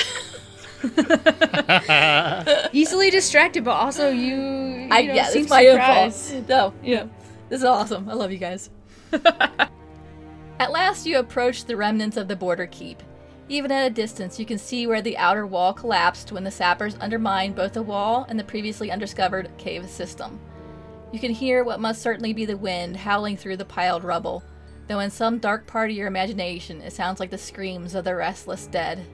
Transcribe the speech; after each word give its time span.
Easily 2.73 3.11
distracted, 3.11 3.65
but 3.65 3.73
also 3.73 4.11
you. 4.11 4.37
you 4.37 4.89
I, 4.91 5.03
know, 5.03 5.15
yeah, 5.15 5.31
it's 5.33 5.51
my 5.51 5.67
own 5.67 5.75
surprised. 5.75 6.31
fault. 6.33 6.45
No, 6.49 6.75
yeah. 6.83 7.07
This 7.49 7.61
is 7.61 7.65
awesome. 7.65 8.09
I 8.09 8.13
love 8.13 8.31
you 8.31 8.39
guys. 8.39 8.71
at 9.13 10.71
last, 10.71 11.07
you 11.07 11.19
approach 11.19 11.65
the 11.65 11.77
remnants 11.77 12.17
of 12.17 12.29
the 12.29 12.37
border 12.37 12.67
keep. 12.67 13.03
Even 13.49 13.73
at 13.73 13.87
a 13.87 13.91
distance, 13.91 14.39
you 14.39 14.45
can 14.45 14.59
see 14.59 14.87
where 14.87 15.01
the 15.01 15.17
outer 15.17 15.47
wall 15.47 15.73
collapsed 15.73 16.33
when 16.33 16.45
the 16.45 16.51
sappers 16.51 16.97
undermined 16.97 17.57
both 17.57 17.73
the 17.73 17.83
wall 17.83 18.27
and 18.29 18.39
the 18.39 18.45
previously 18.45 18.91
undiscovered 18.91 19.51
cave 19.57 19.89
system. 19.89 20.39
You 21.11 21.19
can 21.19 21.33
hear 21.33 21.65
what 21.65 21.81
must 21.81 22.03
certainly 22.03 22.35
be 22.35 22.45
the 22.45 22.57
wind 22.57 22.97
howling 22.97 23.39
through 23.39 23.57
the 23.57 23.65
piled 23.65 24.05
rubble, 24.05 24.43
though 24.89 24.99
in 24.99 25.11
some 25.11 25.39
dark 25.39 25.67
part 25.67 25.91
of 25.91 25.97
your 25.97 26.07
imagination 26.07 26.83
it 26.83 26.93
sounds 26.93 27.19
like 27.19 27.31
the 27.31 27.39
screams 27.39 27.95
of 27.95 28.05
the 28.05 28.15
restless 28.15 28.67
dead. 28.67 29.07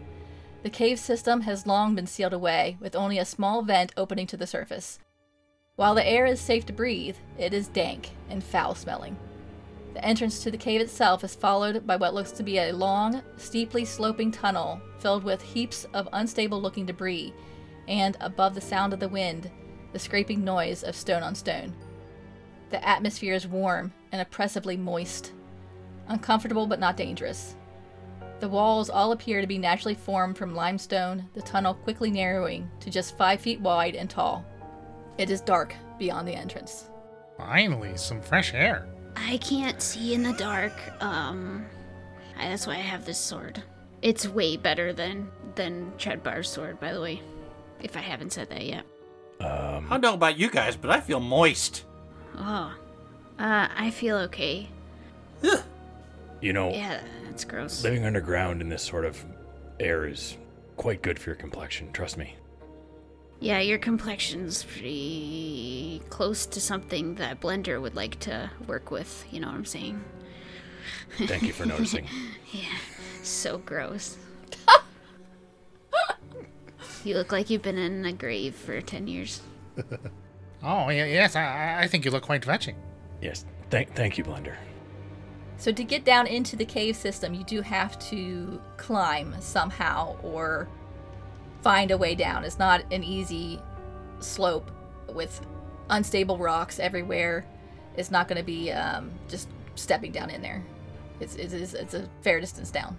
The 0.65 0.71
cave 0.71 0.99
system 0.99 1.43
has 1.43 1.69
long 1.69 1.95
been 1.95 2.07
sealed 2.07 2.33
away, 2.33 2.79
with 2.81 2.97
only 2.97 3.19
a 3.19 3.25
small 3.25 3.63
vent 3.63 3.93
opening 3.97 4.27
to 4.29 4.37
the 4.37 4.47
surface. 4.47 4.99
While 5.77 5.95
the 5.95 6.07
air 6.07 6.27
is 6.27 6.41
safe 6.41 6.67
to 6.67 6.73
breathe, 6.73 7.17
it 7.39 7.55
is 7.55 7.69
dank 7.69 8.11
and 8.29 8.43
foul 8.43 8.75
smelling. 8.75 9.17
The 9.93 10.05
entrance 10.05 10.43
to 10.43 10.51
the 10.51 10.57
cave 10.57 10.81
itself 10.81 11.23
is 11.23 11.37
followed 11.37 11.87
by 11.87 11.95
what 11.95 12.15
looks 12.15 12.33
to 12.33 12.43
be 12.43 12.59
a 12.59 12.73
long, 12.73 13.23
steeply 13.37 13.85
sloping 13.85 14.33
tunnel 14.33 14.81
filled 14.99 15.23
with 15.23 15.43
heaps 15.43 15.87
of 15.95 16.09
unstable 16.13 16.61
looking 16.61 16.87
debris, 16.87 17.33
and 17.87 18.17
above 18.21 18.55
the 18.57 18.61
sound 18.61 18.93
of 18.93 18.99
the 18.99 19.09
wind, 19.09 19.51
the 19.93 19.99
scraping 20.01 20.43
noise 20.43 20.83
of 20.83 20.97
stone 20.97 21.23
on 21.23 21.37
stone. 21.37 21.73
The 22.75 22.89
atmosphere 22.89 23.35
is 23.35 23.47
warm 23.47 23.93
and 24.11 24.21
oppressively 24.21 24.77
moist, 24.77 25.33
uncomfortable 26.09 26.67
but 26.67 26.81
not 26.81 26.97
dangerous. 26.97 27.55
The 28.41 28.49
walls 28.49 28.91
all 28.91 29.13
appear 29.13 29.41
to 29.41 29.47
be 29.47 29.59
naturally 29.59 29.95
formed 29.95 30.37
from 30.37 30.57
limestone, 30.57 31.29
the 31.35 31.43
tunnel 31.43 31.75
quickly 31.75 32.11
narrowing 32.11 32.69
to 32.81 32.91
just 32.91 33.17
five 33.17 33.41
feet 33.41 33.61
wide 33.61 33.95
and 33.95 34.11
tall. 34.11 34.45
It 35.19 35.31
is 35.31 35.41
dark 35.41 35.77
beyond 36.01 36.27
the 36.27 36.35
entrance. 36.35 36.91
Finally, 37.39 37.97
some 37.97 38.21
fresh 38.21 38.53
air. 38.53 38.89
I 39.15 39.37
can't 39.37 39.81
see 39.81 40.13
in 40.13 40.25
the 40.25 40.33
dark. 40.33 40.73
Um, 41.01 41.67
I, 42.37 42.49
that's 42.49 42.67
why 42.67 42.73
I 42.73 42.79
have 42.79 43.05
this 43.05 43.19
sword. 43.19 43.63
It's 44.03 44.27
way 44.27 44.57
better 44.57 44.93
than 44.93 45.31
than 45.55 45.93
Chedbar's 45.97 46.49
sword, 46.49 46.81
by 46.81 46.93
the 46.93 47.01
way. 47.01 47.23
If 47.81 47.97
I 47.97 48.01
haven't 48.01 48.33
said 48.33 48.51
that 48.51 48.67
yet. 48.67 48.85
Um, 49.39 49.87
I 49.87 49.91
don't 49.91 50.03
know 50.03 50.15
about 50.15 50.41
you 50.41 50.51
guys, 50.51 50.77
but 50.77 50.91
I 50.91 51.01
feel 51.01 51.21
moist. 51.21 51.85
Oh, 52.37 52.75
uh, 53.39 53.69
I 53.77 53.91
feel 53.91 54.17
okay. 54.19 54.69
You 56.41 56.53
know, 56.53 56.73
Yeah, 56.73 57.01
that's 57.25 57.45
gross. 57.45 57.83
living 57.83 58.05
underground 58.05 58.61
in 58.61 58.69
this 58.69 58.83
sort 58.83 59.05
of 59.05 59.23
air 59.81 60.07
is 60.07 60.37
quite 60.77 61.03
good 61.03 61.19
for 61.19 61.31
your 61.31 61.37
complexion, 61.37 61.91
trust 61.93 62.19
me. 62.19 62.35
Yeah, 63.41 63.61
your 63.61 63.79
complexion's 63.79 64.63
pretty 64.65 66.03
close 66.11 66.47
to 66.47 66.61
something 66.61 67.15
that 67.17 67.41
Blender 67.41 67.81
would 67.81 67.95
like 67.95 68.19
to 68.21 68.51
work 68.67 68.91
with. 68.91 69.25
You 69.31 69.41
know 69.41 69.49
what 69.49 69.57
I'm 69.57 69.65
saying? 69.65 70.03
Thank 71.19 71.43
you 71.43 71.53
for 71.53 71.67
noticing. 71.67 72.07
Yeah, 72.53 72.79
so 73.25 73.59
gross. 73.59 74.17
you 77.05 77.17
look 77.17 77.33
like 77.33 77.51
you've 77.51 77.63
been 77.63 77.79
in 77.79 78.05
a 78.07 78.13
grave 78.13 78.55
for 78.55 78.81
10 78.81 79.09
years. 79.09 79.41
Oh, 80.65 80.89
yeah, 80.89 81.05
yes, 81.05 81.37
I, 81.37 81.83
I 81.83 81.89
think 81.89 82.05
you 82.05 82.11
look 82.11 82.23
quite 82.25 82.45
fetching. 82.45 82.77
Yes, 83.21 83.45
thank 83.71 83.95
thank 83.95 84.17
you, 84.19 84.25
Blender. 84.25 84.55
So, 85.59 85.71
to 85.73 85.85
get 85.85 86.05
down 86.05 86.27
into 86.27 86.57
the 86.57 86.65
cave 86.65 86.97
system, 86.97 87.35
you 87.35 87.45
do 87.45 87.61
have 87.61 87.99
to 88.11 88.61
climb 88.77 89.35
somehow 89.41 90.17
or 90.23 90.69
find 91.63 91.91
a 91.91 91.97
way 91.99 92.15
down. 92.15 92.45
It's 92.45 92.59
not 92.59 92.83
an 92.93 93.05
easy 93.05 93.61
slope 94.21 94.71
with 95.13 95.41
unstable 95.91 96.39
rocks 96.39 96.79
everywhere. 96.81 97.45
It's 97.97 98.11
not 98.11 98.27
going 98.27 98.39
to 98.39 98.45
be 98.45 98.73
um, 98.73 99.11
just 99.29 99.49
stepping 99.75 100.13
down 100.13 100.31
in 100.31 100.43
there. 100.43 100.65
It's, 101.21 101.37
it's, 101.37 101.53
it's, 101.53 101.75
it's 101.75 101.95
a 101.95 102.09
fair 102.23 102.41
distance 102.41 102.71
down. 102.71 102.97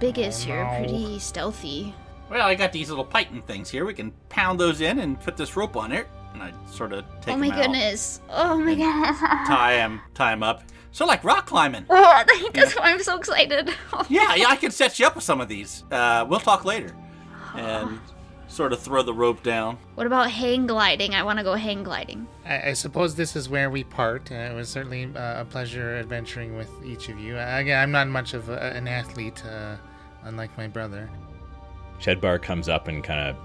Biggus, 0.00 0.44
Oh, 0.44 0.48
you're 0.48 0.64
no. 0.64 0.78
pretty 0.78 1.18
stealthy. 1.18 1.94
Well, 2.28 2.46
I 2.46 2.54
got 2.54 2.72
these 2.72 2.90
little 2.90 3.04
piton 3.06 3.42
things 3.44 3.70
here. 3.70 3.84
We 3.84 3.94
can 3.94 4.12
pound 4.28 4.60
those 4.60 4.80
in 4.80 4.98
and 4.98 5.18
put 5.20 5.36
this 5.36 5.56
rope 5.56 5.76
on 5.76 5.92
it. 5.92 6.06
And 6.34 6.42
I 6.42 6.52
sort 6.70 6.92
of 6.92 7.04
take 7.20 7.34
oh 7.34 7.38
my 7.38 7.46
'em 7.46 7.52
out, 7.52 7.62
goodness. 7.62 8.20
Oh 8.28 8.58
my 8.58 8.74
goodness. 8.74 9.18
tie 9.48 9.76
him, 9.76 10.00
tie 10.12 10.32
him 10.32 10.42
up. 10.42 10.62
So 10.92 11.06
like 11.06 11.24
rock 11.24 11.46
climbing. 11.46 11.86
Oh, 11.90 12.24
that's 12.54 12.74
why 12.76 12.90
I'm 12.92 13.02
so 13.02 13.16
excited. 13.18 13.70
Yeah, 14.08 14.34
yeah, 14.34 14.48
I 14.48 14.56
can 14.56 14.70
set 14.70 14.98
you 14.98 15.06
up 15.06 15.14
with 15.14 15.24
some 15.24 15.40
of 15.40 15.48
these. 15.48 15.84
Uh, 15.90 16.26
we'll 16.28 16.40
talk 16.40 16.64
later. 16.64 16.94
And 17.54 17.98
sort 18.48 18.72
of 18.72 18.80
throw 18.80 19.02
the 19.02 19.14
rope 19.14 19.42
down. 19.42 19.78
What 19.94 20.06
about 20.06 20.30
hang 20.30 20.66
gliding? 20.66 21.14
I 21.14 21.22
want 21.22 21.38
to 21.38 21.44
go 21.44 21.54
hang 21.54 21.82
gliding. 21.82 22.26
I, 22.44 22.70
I 22.70 22.72
suppose 22.74 23.14
this 23.14 23.34
is 23.34 23.48
where 23.48 23.70
we 23.70 23.82
part. 23.84 24.30
Uh, 24.30 24.34
it 24.34 24.54
was 24.54 24.68
certainly 24.68 25.10
uh, 25.16 25.40
a 25.40 25.44
pleasure 25.44 25.96
adventuring 25.96 26.56
with 26.56 26.70
each 26.84 27.08
of 27.08 27.18
you. 27.18 27.36
Uh, 27.36 27.56
again, 27.58 27.80
I'm 27.80 27.90
not 27.90 28.08
much 28.08 28.34
of 28.34 28.48
a, 28.50 28.60
an 28.60 28.86
athlete, 28.86 29.42
uh, 29.46 29.76
unlike 30.24 30.56
my 30.58 30.66
brother. 30.68 31.08
Chedbar 32.00 32.40
comes 32.42 32.68
up 32.68 32.86
and 32.88 33.02
kind 33.02 33.30
of 33.30 33.36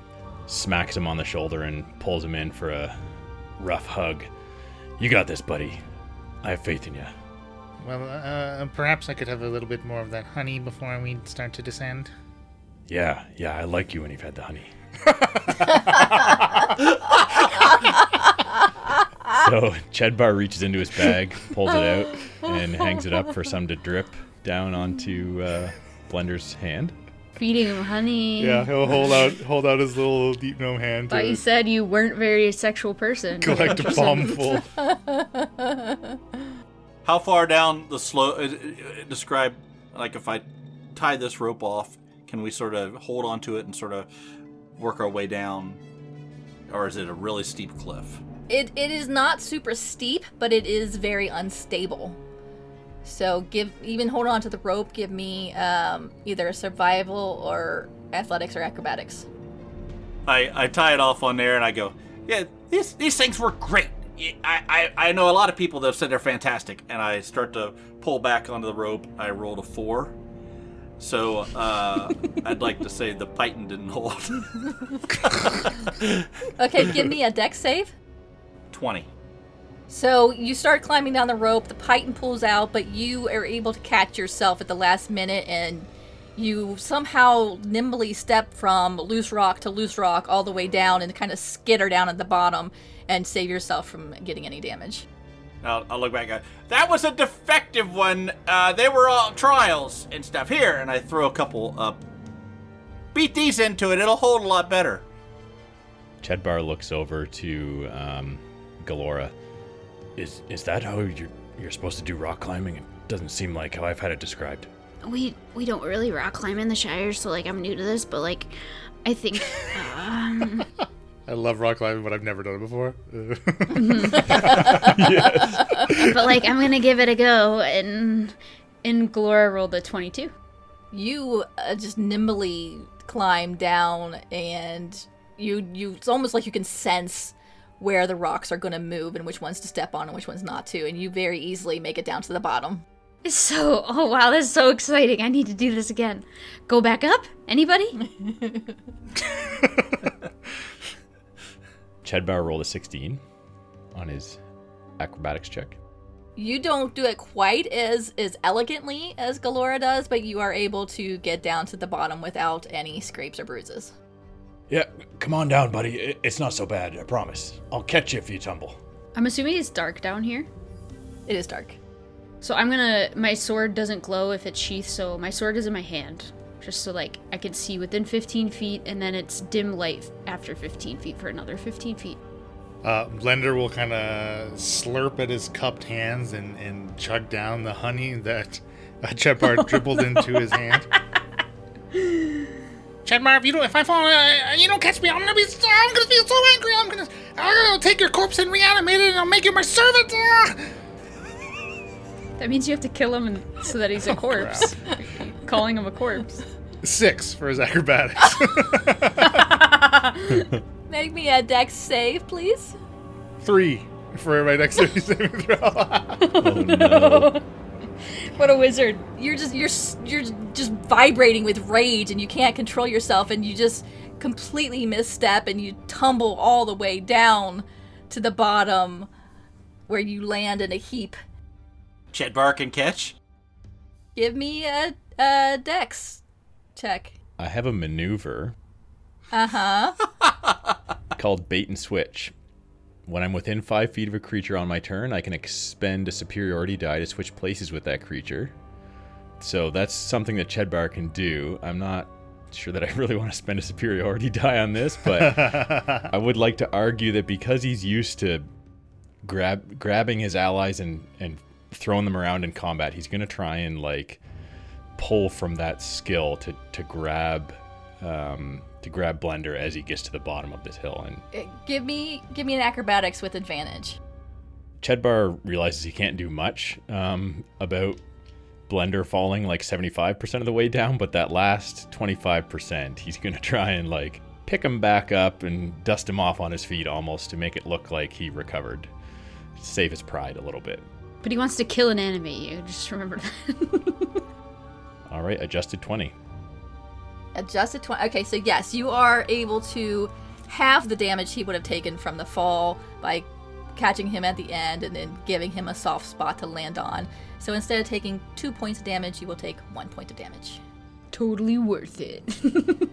smacks 0.50 0.98
him 0.98 1.08
on 1.08 1.18
the 1.18 1.24
shoulder 1.24 1.64
and 1.64 1.86
pulls 2.00 2.24
him 2.24 2.36
in 2.36 2.52
for 2.52 2.72
a 2.72 2.96
rough 3.60 3.86
hug. 3.86 4.24
You 5.00 5.10
got 5.10 5.28
this, 5.28 5.42
buddy. 5.42 5.80
I 6.44 6.52
have 6.52 6.64
faith 6.64 6.88
in 6.88 6.96
you. 6.96 7.06
Well, 7.88 8.04
uh, 8.10 8.66
perhaps 8.76 9.10
I 9.10 9.14
could 9.14 9.28
have 9.28 9.42
a 9.42 9.50
little 9.50 9.70
bit 9.70 9.86
more 9.86 10.02
of 10.02 10.12
that 10.12 10.26
honey 10.26 10.60
before 10.60 11.00
we 11.00 11.18
start 11.24 11.54
to 11.54 11.62
descend. 11.62 12.12
Yeah, 12.88 13.24
yeah, 13.38 13.56
I 13.56 13.64
like 13.64 13.94
you 13.94 14.02
when 14.02 14.12
you've 14.12 14.22
had 14.22 14.36
the 14.36 14.44
honey. 14.44 14.66
So 19.50 19.72
Chedbar 19.92 20.36
reaches 20.36 20.64
into 20.64 20.80
his 20.80 20.92
bag, 20.92 21.34
pulls 21.54 21.74
it 21.74 21.84
out, 21.84 22.08
and 22.44 22.76
hangs 22.76 23.06
it 23.06 23.14
up 23.14 23.34
for 23.34 23.44
some 23.44 23.68
to 23.68 23.76
drip 23.76 24.08
down 24.44 24.76
onto 24.76 25.42
uh, 25.42 25.72
Blender's 26.10 26.54
hand. 26.54 26.92
Feeding 27.34 27.68
him 27.68 27.84
honey. 27.84 28.44
Yeah, 28.44 28.66
he'll 28.66 28.86
hold 28.86 29.14
out 29.14 29.32
hold 29.34 29.66
out 29.66 29.80
his 29.80 29.96
little 29.96 30.34
deep 30.34 30.60
gnome 30.60 30.80
hand 30.80 31.10
Thought 31.10 31.28
you 31.28 31.36
said 31.36 31.70
you 31.70 31.86
weren't 31.86 32.16
very 32.18 32.48
a 32.48 32.54
sexual 32.54 32.94
person. 32.94 33.40
collect 33.40 33.80
a 33.80 33.84
palmful. 33.96 34.62
How 37.04 37.18
far 37.20 37.48
down 37.48 37.88
the 37.90 37.98
slope? 37.98 38.38
Uh, 38.38 38.42
uh, 38.44 38.48
describe, 39.08 39.54
like, 39.96 40.16
if 40.16 40.28
I 40.28 40.42
tie 40.96 41.16
this 41.16 41.40
rope 41.40 41.64
off, 41.64 41.98
can 42.28 42.42
we 42.44 42.52
sort 42.52 42.76
of 42.76 42.94
hold 42.96 43.26
onto 43.26 43.56
it 43.58 43.66
and 43.66 43.76
sort 43.76 43.94
of 43.94 44.06
work 44.78 45.00
our 45.00 45.10
way 45.10 45.26
down? 45.26 45.74
Or 46.72 46.88
is 46.88 46.98
it 46.98 47.08
a 47.10 47.14
really 47.14 47.44
steep 47.44 47.76
cliff? 47.80 48.20
It, 48.48 48.72
it 48.76 48.92
is 48.92 49.08
not 49.08 49.42
super 49.42 49.74
steep, 49.74 50.24
but 50.38 50.54
it 50.54 50.68
is 50.68 50.98
very 50.98 51.30
unstable. 51.30 52.16
So 53.04 53.42
give 53.50 53.72
even 53.84 54.08
hold 54.08 54.28
on 54.28 54.42
to 54.42 54.50
the 54.50 54.60
rope. 54.60 54.94
Give 54.94 55.12
me 55.12 55.54
um, 55.54 56.12
either 56.26 56.52
survival 56.54 57.42
or 57.44 57.90
athletics 58.14 58.56
or 58.56 58.62
acrobatics. 58.62 59.26
I, 60.28 60.52
I 60.54 60.68
tie 60.68 60.94
it 60.94 61.00
off 61.00 61.24
on 61.24 61.38
there 61.38 61.56
and 61.56 61.66
I 61.66 61.72
go, 61.72 61.94
yeah, 62.28 62.44
these, 62.70 62.94
these 62.94 63.18
things 63.18 63.40
work 63.40 63.60
great. 63.60 63.88
I, 64.44 64.92
I, 64.98 65.10
I 65.10 65.12
know 65.12 65.30
a 65.30 65.32
lot 65.32 65.50
of 65.50 65.56
people 65.56 65.80
that 65.80 65.88
have 65.88 65.96
said 65.96 66.12
they're 66.12 66.20
fantastic. 66.20 66.84
And 66.90 67.02
I 67.02 67.22
start 67.22 67.54
to 67.54 67.74
pull 68.02 68.20
back 68.20 68.50
onto 68.50 68.68
the 68.68 68.74
rope. 68.74 69.08
I 69.18 69.32
rolled 69.32 69.60
a 69.60 69.64
four. 69.64 70.14
So 71.00 71.40
uh, 71.56 72.14
I'd 72.46 72.62
like 72.62 72.80
to 72.82 72.90
say 72.90 73.14
the 73.14 73.26
piton 73.26 73.68
didn't 73.68 73.90
hold. 73.90 74.20
Okay, 76.60 76.92
give 76.92 77.08
me 77.08 77.24
a 77.24 77.32
dex 77.32 77.58
save. 77.58 77.96
20. 78.74 79.06
So 79.90 80.32
you 80.32 80.54
start 80.54 80.84
climbing 80.84 81.14
down 81.14 81.28
the 81.28 81.36
rope. 81.36 81.68
The 81.68 81.74
piton 81.74 82.14
pulls 82.14 82.44
out, 82.44 82.72
but 82.72 82.90
you 82.90 83.28
are 83.28 83.44
able 83.44 83.74
to 83.74 83.80
catch 83.80 84.20
yourself 84.20 84.62
at 84.62 84.68
the 84.68 84.76
last 84.76 85.10
minute, 85.10 85.48
and 85.48 85.84
you 86.38 86.76
somehow 86.78 87.58
nimbly 87.66 88.14
step 88.14 88.54
from 88.54 88.98
loose 88.98 89.32
rock 89.32 89.62
to 89.62 89.72
loose 89.72 89.98
rock 89.98 90.28
all 90.30 90.44
the 90.44 90.52
way 90.52 90.68
down, 90.68 91.02
and 91.02 91.14
kind 91.16 91.32
of 91.32 91.40
skitter 91.40 91.90
down 91.90 92.08
at 92.08 92.20
the 92.20 92.24
bottom 92.24 92.72
and 93.08 93.26
save 93.26 93.50
yourself 93.50 93.90
from 93.90 94.14
getting 94.24 94.46
any 94.46 94.62
damage. 94.62 95.08
I'll, 95.64 95.88
I'll 95.90 96.00
look 96.00 96.14
back 96.14 96.30
at 96.30 96.44
that 96.68 96.88
was 96.88 97.04
a 97.04 97.12
defective 97.12 97.92
one. 97.92 98.32
Uh, 98.48 98.72
they 98.74 98.90
were 98.90 99.10
all 99.10 99.32
trials 99.32 100.08
and 100.12 100.24
stuff. 100.24 100.50
Here, 100.50 100.78
and 100.78 100.92
I 100.92 101.00
throw 101.00 101.26
a 101.26 101.32
couple 101.32 101.74
up. 101.80 101.98
Beat 103.16 103.34
these 103.34 103.58
into 103.58 103.92
it; 103.92 103.98
it'll 103.98 104.16
hold 104.16 104.44
a 104.44 104.48
lot 104.48 104.70
better. 104.70 105.02
Chedbar 106.22 106.64
looks 106.64 106.92
over 106.92 107.26
to 107.26 107.90
um, 107.92 108.38
Gelora. 108.86 109.32
Is 110.20 110.42
is 110.50 110.64
that 110.64 110.84
how 110.84 111.00
you're 111.00 111.30
you're 111.58 111.72
supposed 111.72 111.98
to 112.00 112.04
do 112.04 112.18
rock 112.18 112.42
climbing? 112.42 112.76
It 112.76 112.84
doesn't 113.08 113.30
seem 113.30 113.56
like 113.56 113.74
how 113.74 113.86
I've 113.86 114.02
had 114.02 114.12
it 114.12 114.20
described. 114.20 114.68
We 115.08 115.34
we 115.56 115.64
don't 115.64 115.82
really 115.82 116.12
rock 116.12 116.34
climb 116.34 116.60
in 116.60 116.68
the 116.68 116.76
Shire, 116.76 117.14
so 117.14 117.30
like 117.30 117.46
I'm 117.46 117.62
new 117.62 117.74
to 117.74 117.82
this, 117.82 118.04
but 118.04 118.20
like 118.20 118.46
I 119.06 119.14
think 119.14 119.42
um, 119.96 120.66
I 121.28 121.32
love 121.32 121.62
rock 121.62 121.78
climbing, 121.78 122.04
but 122.04 122.12
I've 122.12 122.24
never 122.24 122.44
done 122.44 122.56
it 122.56 122.60
before. 122.60 122.94
but 126.14 126.26
like 126.26 126.44
I'm 126.44 126.60
gonna 126.60 126.82
give 126.82 127.00
it 127.00 127.08
a 127.08 127.16
go 127.16 127.62
and 127.62 128.34
And 128.84 129.14
Gelora 129.14 129.54
rolled 129.54 129.74
a 129.74 129.80
22. 129.80 130.30
You 130.92 131.46
uh, 131.58 131.76
just 131.76 131.98
nimbly 131.98 132.82
climb 133.08 133.56
down, 133.56 134.16
and 134.34 135.06
you 135.38 135.66
you 135.74 135.94
it's 135.94 136.10
almost 136.10 136.34
like 136.34 136.46
you 136.46 136.52
can 136.52 136.66
sense 136.66 137.36
where 137.80 138.06
the 138.08 138.16
rocks 138.16 138.52
are 138.52 138.58
going 138.58 138.74
to 138.74 138.80
move 138.80 139.16
and 139.16 139.26
which 139.26 139.42
ones 139.42 139.60
to 139.62 139.68
step 139.68 139.96
on 139.96 140.08
and 140.08 140.16
which 140.16 140.28
ones 140.28 140.44
not 140.44 140.68
to, 140.68 140.88
and 140.88 141.02
you 141.02 141.10
very 141.10 141.40
easily 141.40 141.80
make 141.80 141.98
it 141.98 142.06
down 142.06 142.22
to 142.22 142.34
the 142.34 142.40
bottom. 142.40 142.86
It's 143.24 143.36
so, 143.36 143.84
oh 143.88 144.06
wow, 144.06 144.32
that's 144.32 144.50
so 144.50 144.70
exciting. 144.70 145.22
I 145.22 145.28
need 145.28 145.48
to 145.48 145.54
do 145.54 145.76
this 145.76 145.90
again. 145.90 146.24
Go 146.68 146.80
back 146.82 147.04
up? 147.04 147.26
Anybody? 147.48 147.86
Chedbar 152.04 152.44
rolled 152.46 152.62
a 152.62 152.66
16 152.66 153.20
on 153.96 154.08
his 154.08 154.40
acrobatics 155.00 155.50
check. 155.50 155.78
You 156.36 156.60
don't 156.60 156.96
do 156.96 157.04
it 157.04 157.18
quite 157.18 157.68
as 157.68 158.14
as 158.18 158.38
elegantly 158.46 159.14
as 159.18 159.40
Gelora 159.40 159.80
does, 159.80 160.08
but 160.08 160.24
you 160.24 160.40
are 160.40 160.54
able 160.54 160.86
to 160.88 161.18
get 161.18 161.44
down 161.44 161.66
to 161.68 161.78
the 161.78 161.88
bottom 161.88 162.22
without 162.22 162.66
any 162.70 163.02
scrapes 163.02 163.40
or 163.40 163.46
bruises. 163.46 163.92
Yeah, 164.70 164.86
come 165.20 165.34
on 165.34 165.48
down, 165.48 165.72
buddy. 165.72 166.16
It's 166.24 166.40
not 166.40 166.54
so 166.54 166.66
bad, 166.66 166.98
I 166.98 167.04
promise. 167.04 167.60
I'll 167.72 167.84
catch 167.84 168.14
you 168.14 168.20
if 168.20 168.30
you 168.30 168.40
tumble. 168.40 168.76
I'm 169.16 169.26
assuming 169.26 169.58
it's 169.58 169.70
dark 169.70 170.02
down 170.02 170.24
here. 170.24 170.46
It 171.28 171.36
is 171.36 171.48
dark. 171.48 171.74
So 172.40 172.56
I'm 172.56 172.70
gonna. 172.70 173.10
My 173.16 173.34
sword 173.34 173.74
doesn't 173.74 174.04
glow 174.04 174.32
if 174.32 174.46
it's 174.46 174.60
sheathed, 174.60 174.88
so 174.88 175.18
my 175.18 175.30
sword 175.30 175.58
is 175.58 175.68
in 175.68 175.74
my 175.74 175.82
hand. 175.82 176.32
Just 176.62 176.84
so, 176.84 176.92
like, 176.92 177.18
I 177.32 177.38
can 177.38 177.54
see 177.54 177.80
within 177.80 178.04
15 178.04 178.50
feet, 178.50 178.82
and 178.86 179.02
then 179.02 179.16
it's 179.16 179.42
dim 179.42 179.74
light 179.78 180.12
after 180.28 180.56
15 180.56 181.00
feet 181.00 181.18
for 181.18 181.30
another 181.30 181.56
15 181.56 181.96
feet. 181.96 182.18
Uh, 182.84 183.06
Blender 183.06 183.56
will 183.56 183.70
kind 183.70 183.94
of 183.94 184.52
slurp 184.54 185.20
at 185.20 185.30
his 185.30 185.50
cupped 185.50 185.86
hands 185.86 186.34
and, 186.34 186.58
and 186.58 186.96
chug 186.98 187.30
down 187.30 187.64
the 187.64 187.74
honey 187.74 188.14
that 188.14 188.60
uh, 189.04 189.08
Chedbar 189.08 189.66
dribbled 189.68 190.02
into 190.02 190.34
his 190.34 190.52
hand. 190.52 190.86
Chedbar, 193.10 193.38
if 193.38 193.46
you 193.46 193.52
don't, 193.52 193.66
if 193.66 193.76
I 193.76 193.84
fall, 193.84 194.06
uh, 194.06 194.54
you 194.56 194.68
don't 194.68 194.80
catch 194.80 195.02
me, 195.02 195.10
I'm 195.10 195.18
gonna 195.18 195.34
be, 195.34 195.44
I'm 195.44 195.94
gonna 195.96 196.06
feel 196.06 196.28
so 196.28 196.36
angry. 196.54 196.72
I'm 196.76 196.90
gonna, 196.90 197.08
I'm 197.38 197.66
gonna 197.66 197.82
take 197.82 198.00
your 198.00 198.12
corpse 198.12 198.38
and 198.38 198.52
reanimate 198.52 199.02
it, 199.02 199.10
and 199.10 199.18
I'll 199.18 199.26
make 199.26 199.46
you 199.46 199.52
my 199.52 199.64
servant. 199.64 200.14
Ah! 200.16 200.56
That 202.38 202.52
means 202.52 202.68
you 202.68 202.74
have 202.74 202.82
to 202.82 202.90
kill 202.90 203.16
him 203.16 203.26
and, 203.26 203.42
so 203.64 203.80
that 203.80 203.90
he's 203.90 204.06
a 204.06 204.16
corpse. 204.16 204.76
Calling 205.48 205.76
him 205.76 205.88
a 205.88 205.92
corpse. 205.92 206.44
Six 206.84 207.34
for 207.34 207.50
his 207.50 207.60
acrobatics. 207.60 208.36
Make 210.92 211.12
me 211.12 211.30
a 211.30 211.42
dex 211.42 211.74
save, 211.74 212.28
please. 212.28 212.76
Three 213.40 213.88
for 214.18 214.44
my 214.44 214.56
dexterity 214.56 215.00
saving 215.00 215.30
throw. 215.30 215.58
Oh 215.64 216.62
no. 216.62 217.42
What 218.40 218.50
a 218.50 218.56
wizard. 218.56 218.98
You're 219.20 219.36
just 219.36 219.54
you're 219.54 219.68
you're 220.06 220.24
just 220.54 220.72
vibrating 220.72 221.44
with 221.44 221.58
rage 221.68 222.10
and 222.10 222.22
you 222.22 222.28
can't 222.28 222.56
control 222.56 222.88
yourself 222.88 223.32
and 223.32 223.44
you 223.44 223.54
just 223.54 223.86
completely 224.20 224.86
misstep 224.86 225.50
and 225.50 225.60
you 225.60 225.76
tumble 225.88 226.36
all 226.36 226.64
the 226.64 226.74
way 226.74 227.02
down 227.02 227.66
to 228.12 228.22
the 228.22 228.32
bottom 228.32 229.10
where 229.88 230.00
you 230.00 230.26
land 230.26 230.62
in 230.62 230.72
a 230.72 230.78
heap. 230.78 231.18
Chet 232.14 232.34
bark 232.34 232.62
and 232.62 232.72
catch. 232.72 233.18
Give 234.16 234.36
me 234.36 234.64
a, 234.66 234.96
a 235.20 235.58
dex 235.62 236.24
check. 236.76 237.12
I 237.38 237.50
have 237.50 237.66
a 237.66 237.74
maneuver 237.74 238.56
Uh-huh. 239.34 239.92
called 241.18 241.50
bait 241.50 241.68
and 241.68 241.78
switch. 241.78 242.32
When 243.10 243.24
I'm 243.24 243.34
within 243.34 243.64
five 243.64 243.92
feet 243.92 244.08
of 244.08 244.14
a 244.14 244.20
creature 244.20 244.56
on 244.56 244.68
my 244.68 244.80
turn, 244.80 245.14
I 245.14 245.22
can 245.22 245.34
expend 245.34 246.08
a 246.08 246.12
superiority 246.12 246.78
die 246.78 247.00
to 247.00 247.08
switch 247.08 247.36
places 247.36 247.72
with 247.72 247.84
that 247.86 248.02
creature. 248.02 248.52
So 249.40 249.72
that's 249.72 249.96
something 249.96 250.36
that 250.36 250.48
Chedbar 250.48 250.92
can 250.92 251.08
do. 251.08 251.58
I'm 251.64 251.80
not 251.80 252.08
sure 252.52 252.72
that 252.72 252.84
I 252.84 252.92
really 252.96 253.16
want 253.16 253.32
to 253.32 253.36
spend 253.36 253.58
a 253.58 253.64
superiority 253.64 254.30
die 254.30 254.60
on 254.60 254.74
this, 254.74 254.96
but 255.04 255.40
I 256.14 256.18
would 256.18 256.38
like 256.38 256.58
to 256.58 256.72
argue 256.72 257.12
that 257.14 257.26
because 257.26 257.64
he's 257.64 257.84
used 257.84 258.20
to 258.20 258.44
grab 259.26 259.80
grabbing 259.80 260.20
his 260.20 260.36
allies 260.36 260.80
and 260.80 261.04
and 261.20 261.38
throwing 261.72 262.06
them 262.06 262.16
around 262.16 262.44
in 262.44 262.52
combat, 262.52 262.94
he's 262.94 263.08
gonna 263.08 263.26
try 263.26 263.58
and 263.58 263.82
like 263.82 264.20
pull 265.00 265.30
from 265.30 265.56
that 265.56 265.82
skill 265.82 266.38
to 266.38 266.54
to 266.74 266.84
grab 266.84 267.54
um, 268.02 268.62
to 268.82 268.90
grab 268.90 269.20
Blender 269.20 269.58
as 269.58 269.74
he 269.74 269.82
gets 269.82 270.02
to 270.04 270.12
the 270.12 270.20
bottom 270.20 270.54
of 270.54 270.64
this 270.64 270.76
hill. 270.78 271.04
And 271.06 271.22
Uh, 271.34 271.50
give 271.66 271.84
me 271.86 272.24
give 272.34 272.46
me 272.46 272.56
an 272.56 272.62
acrobatics 272.62 273.22
with 273.22 273.36
advantage. 273.36 274.00
Chedbar 274.82 275.38
realizes 275.44 275.84
he 275.84 275.92
can't 275.92 276.16
do 276.16 276.30
much 276.30 276.80
um, 276.88 277.44
about 277.60 277.98
Blender 278.70 279.06
falling 279.06 279.46
like 279.46 279.62
75% 279.62 280.36
of 280.36 280.46
the 280.46 280.54
way 280.54 280.70
down, 280.70 280.98
but 280.98 281.12
that 281.14 281.32
last 281.32 281.90
25%, 281.92 282.98
he's 283.00 283.18
going 283.18 283.34
to 283.34 283.42
try 283.42 283.72
and 283.72 283.90
like 283.90 284.22
pick 284.46 284.64
him 284.64 284.80
back 284.80 285.12
up 285.12 285.44
and 285.44 285.84
dust 285.84 286.08
him 286.10 286.20
off 286.20 286.40
on 286.40 286.52
his 286.52 286.64
feet 286.64 286.88
almost 286.88 287.30
to 287.32 287.38
make 287.38 287.56
it 287.56 287.66
look 287.66 287.92
like 287.92 288.14
he 288.14 288.30
recovered. 288.30 288.88
Save 289.62 289.92
his 289.92 290.02
pride 290.02 290.38
a 290.38 290.42
little 290.42 290.62
bit. 290.62 290.80
But 291.22 291.32
he 291.34 291.38
wants 291.38 291.58
to 291.58 291.66
kill 291.66 291.90
and 291.90 292.00
animate 292.00 292.38
you. 292.38 292.62
Just 292.62 292.90
remember 292.92 293.18
that. 293.48 294.24
All 295.12 295.22
right, 295.22 295.42
adjusted 295.42 295.82
20. 295.82 296.14
Adjusted 297.40 297.82
20. 297.84 298.04
Okay, 298.06 298.24
so 298.24 298.36
yes, 298.36 298.74
you 298.74 298.90
are 298.90 299.26
able 299.30 299.62
to 299.62 300.10
halve 300.48 300.90
the 300.90 300.96
damage 300.96 301.34
he 301.34 301.44
would 301.44 301.56
have 301.56 301.64
taken 301.64 301.98
from 301.98 302.18
the 302.18 302.26
fall 302.26 302.78
by 303.02 303.24
catching 303.76 304.08
him 304.08 304.24
at 304.26 304.36
the 304.36 304.52
end 304.52 304.84
and 304.84 304.96
then 304.96 305.18
giving 305.26 305.50
him 305.52 305.68
a 305.70 305.74
soft 305.76 306.06
spot 306.06 306.38
to 306.40 306.46
land 306.46 306.78
on. 306.78 307.08
So 307.40 307.54
instead 307.54 307.80
of 307.80 307.88
taking 307.88 308.20
two 308.36 308.52
points 308.52 308.80
of 308.80 308.86
damage, 308.86 309.22
you 309.22 309.28
will 309.28 309.36
take 309.38 309.58
one 309.74 309.88
point 309.90 310.12
of 310.12 310.18
damage. 310.18 310.60
totally 311.12 311.58
worth 311.58 312.00
it. 312.02 312.24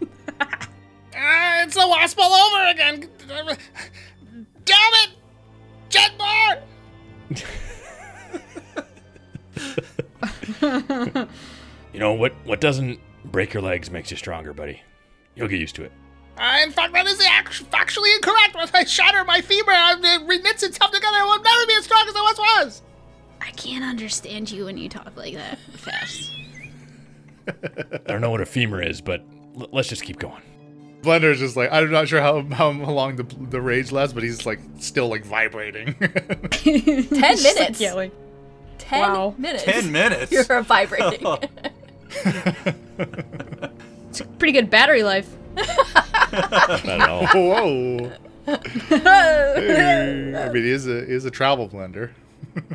Ah, 1.18 1.62
it's 1.62 1.72
the 1.74 1.88
wasp 1.88 2.18
all 2.20 2.30
over 2.30 2.66
again. 2.68 3.08
Damn 3.26 3.48
it, 4.66 5.10
Chedbar! 5.88 6.60
You 11.92 12.00
know 12.00 12.12
what? 12.12 12.34
What 12.44 12.60
doesn't 12.60 13.00
break 13.30 13.52
your 13.54 13.62
legs 13.62 13.90
makes 13.90 14.10
you 14.10 14.16
stronger, 14.16 14.52
buddy. 14.52 14.80
You'll 15.34 15.48
get 15.48 15.60
used 15.60 15.74
to 15.76 15.84
it. 15.84 15.92
Uh, 16.38 16.58
in 16.62 16.70
fact, 16.70 16.92
that 16.92 17.06
is 17.06 17.18
factually 17.18 18.14
incorrect. 18.16 18.54
When 18.54 18.68
I 18.74 18.84
shatter 18.84 19.24
my 19.24 19.40
femur, 19.40 19.72
and 19.72 20.04
it 20.04 20.20
reknits 20.28 20.62
itself 20.62 20.90
together, 20.92 21.16
I 21.16 21.24
will 21.24 21.42
never 21.42 21.66
be 21.66 21.74
as 21.78 21.84
strong 21.84 22.04
as 22.08 22.14
I 22.14 22.22
once 22.22 22.38
was. 22.38 22.82
I 23.40 23.50
can't 23.52 23.84
understand 23.84 24.50
you 24.50 24.66
when 24.66 24.76
you 24.76 24.88
talk 24.88 25.16
like 25.16 25.34
that 25.34 25.58
fast. 25.72 26.32
I 27.48 27.98
don't 28.12 28.20
know 28.20 28.30
what 28.30 28.40
a 28.40 28.46
femur 28.46 28.82
is, 28.82 29.00
but 29.00 29.24
l- 29.58 29.68
let's 29.72 29.88
just 29.88 30.02
keep 30.02 30.18
going. 30.18 30.42
Blender's 31.02 31.38
just 31.38 31.56
like 31.56 31.70
I'm 31.72 31.90
not 31.90 32.08
sure 32.08 32.20
how 32.20 32.42
how 32.42 32.70
long 32.70 33.16
the 33.16 33.22
the 33.50 33.60
rage 33.60 33.92
lasts, 33.92 34.12
but 34.12 34.22
he's 34.24 34.44
like 34.44 34.58
still 34.78 35.08
like 35.08 35.24
vibrating. 35.24 35.94
Ten 36.50 37.08
minutes. 37.42 37.80
Yelling. 37.80 38.10
Ten 38.78 39.00
Wow. 39.00 39.34
minutes. 39.38 39.62
Ten 39.64 39.92
minutes. 39.92 40.32
You're 40.48 40.62
vibrating. 40.62 41.24
It's 44.10 44.20
a 44.20 44.24
pretty 44.38 44.52
good 44.52 44.70
battery 44.70 45.02
life. 45.02 45.28
I 45.56 46.80
don't 46.84 46.98
know. 46.98 47.26
Whoa! 47.32 48.12
Hey, 48.46 50.32
I 50.36 50.52
mean, 50.52 50.62
he 50.62 50.70
is 50.70 50.86
a 50.86 51.04
he 51.04 51.12
is 51.12 51.24
a 51.24 51.32
travel 51.32 51.68
blender. 51.68 52.10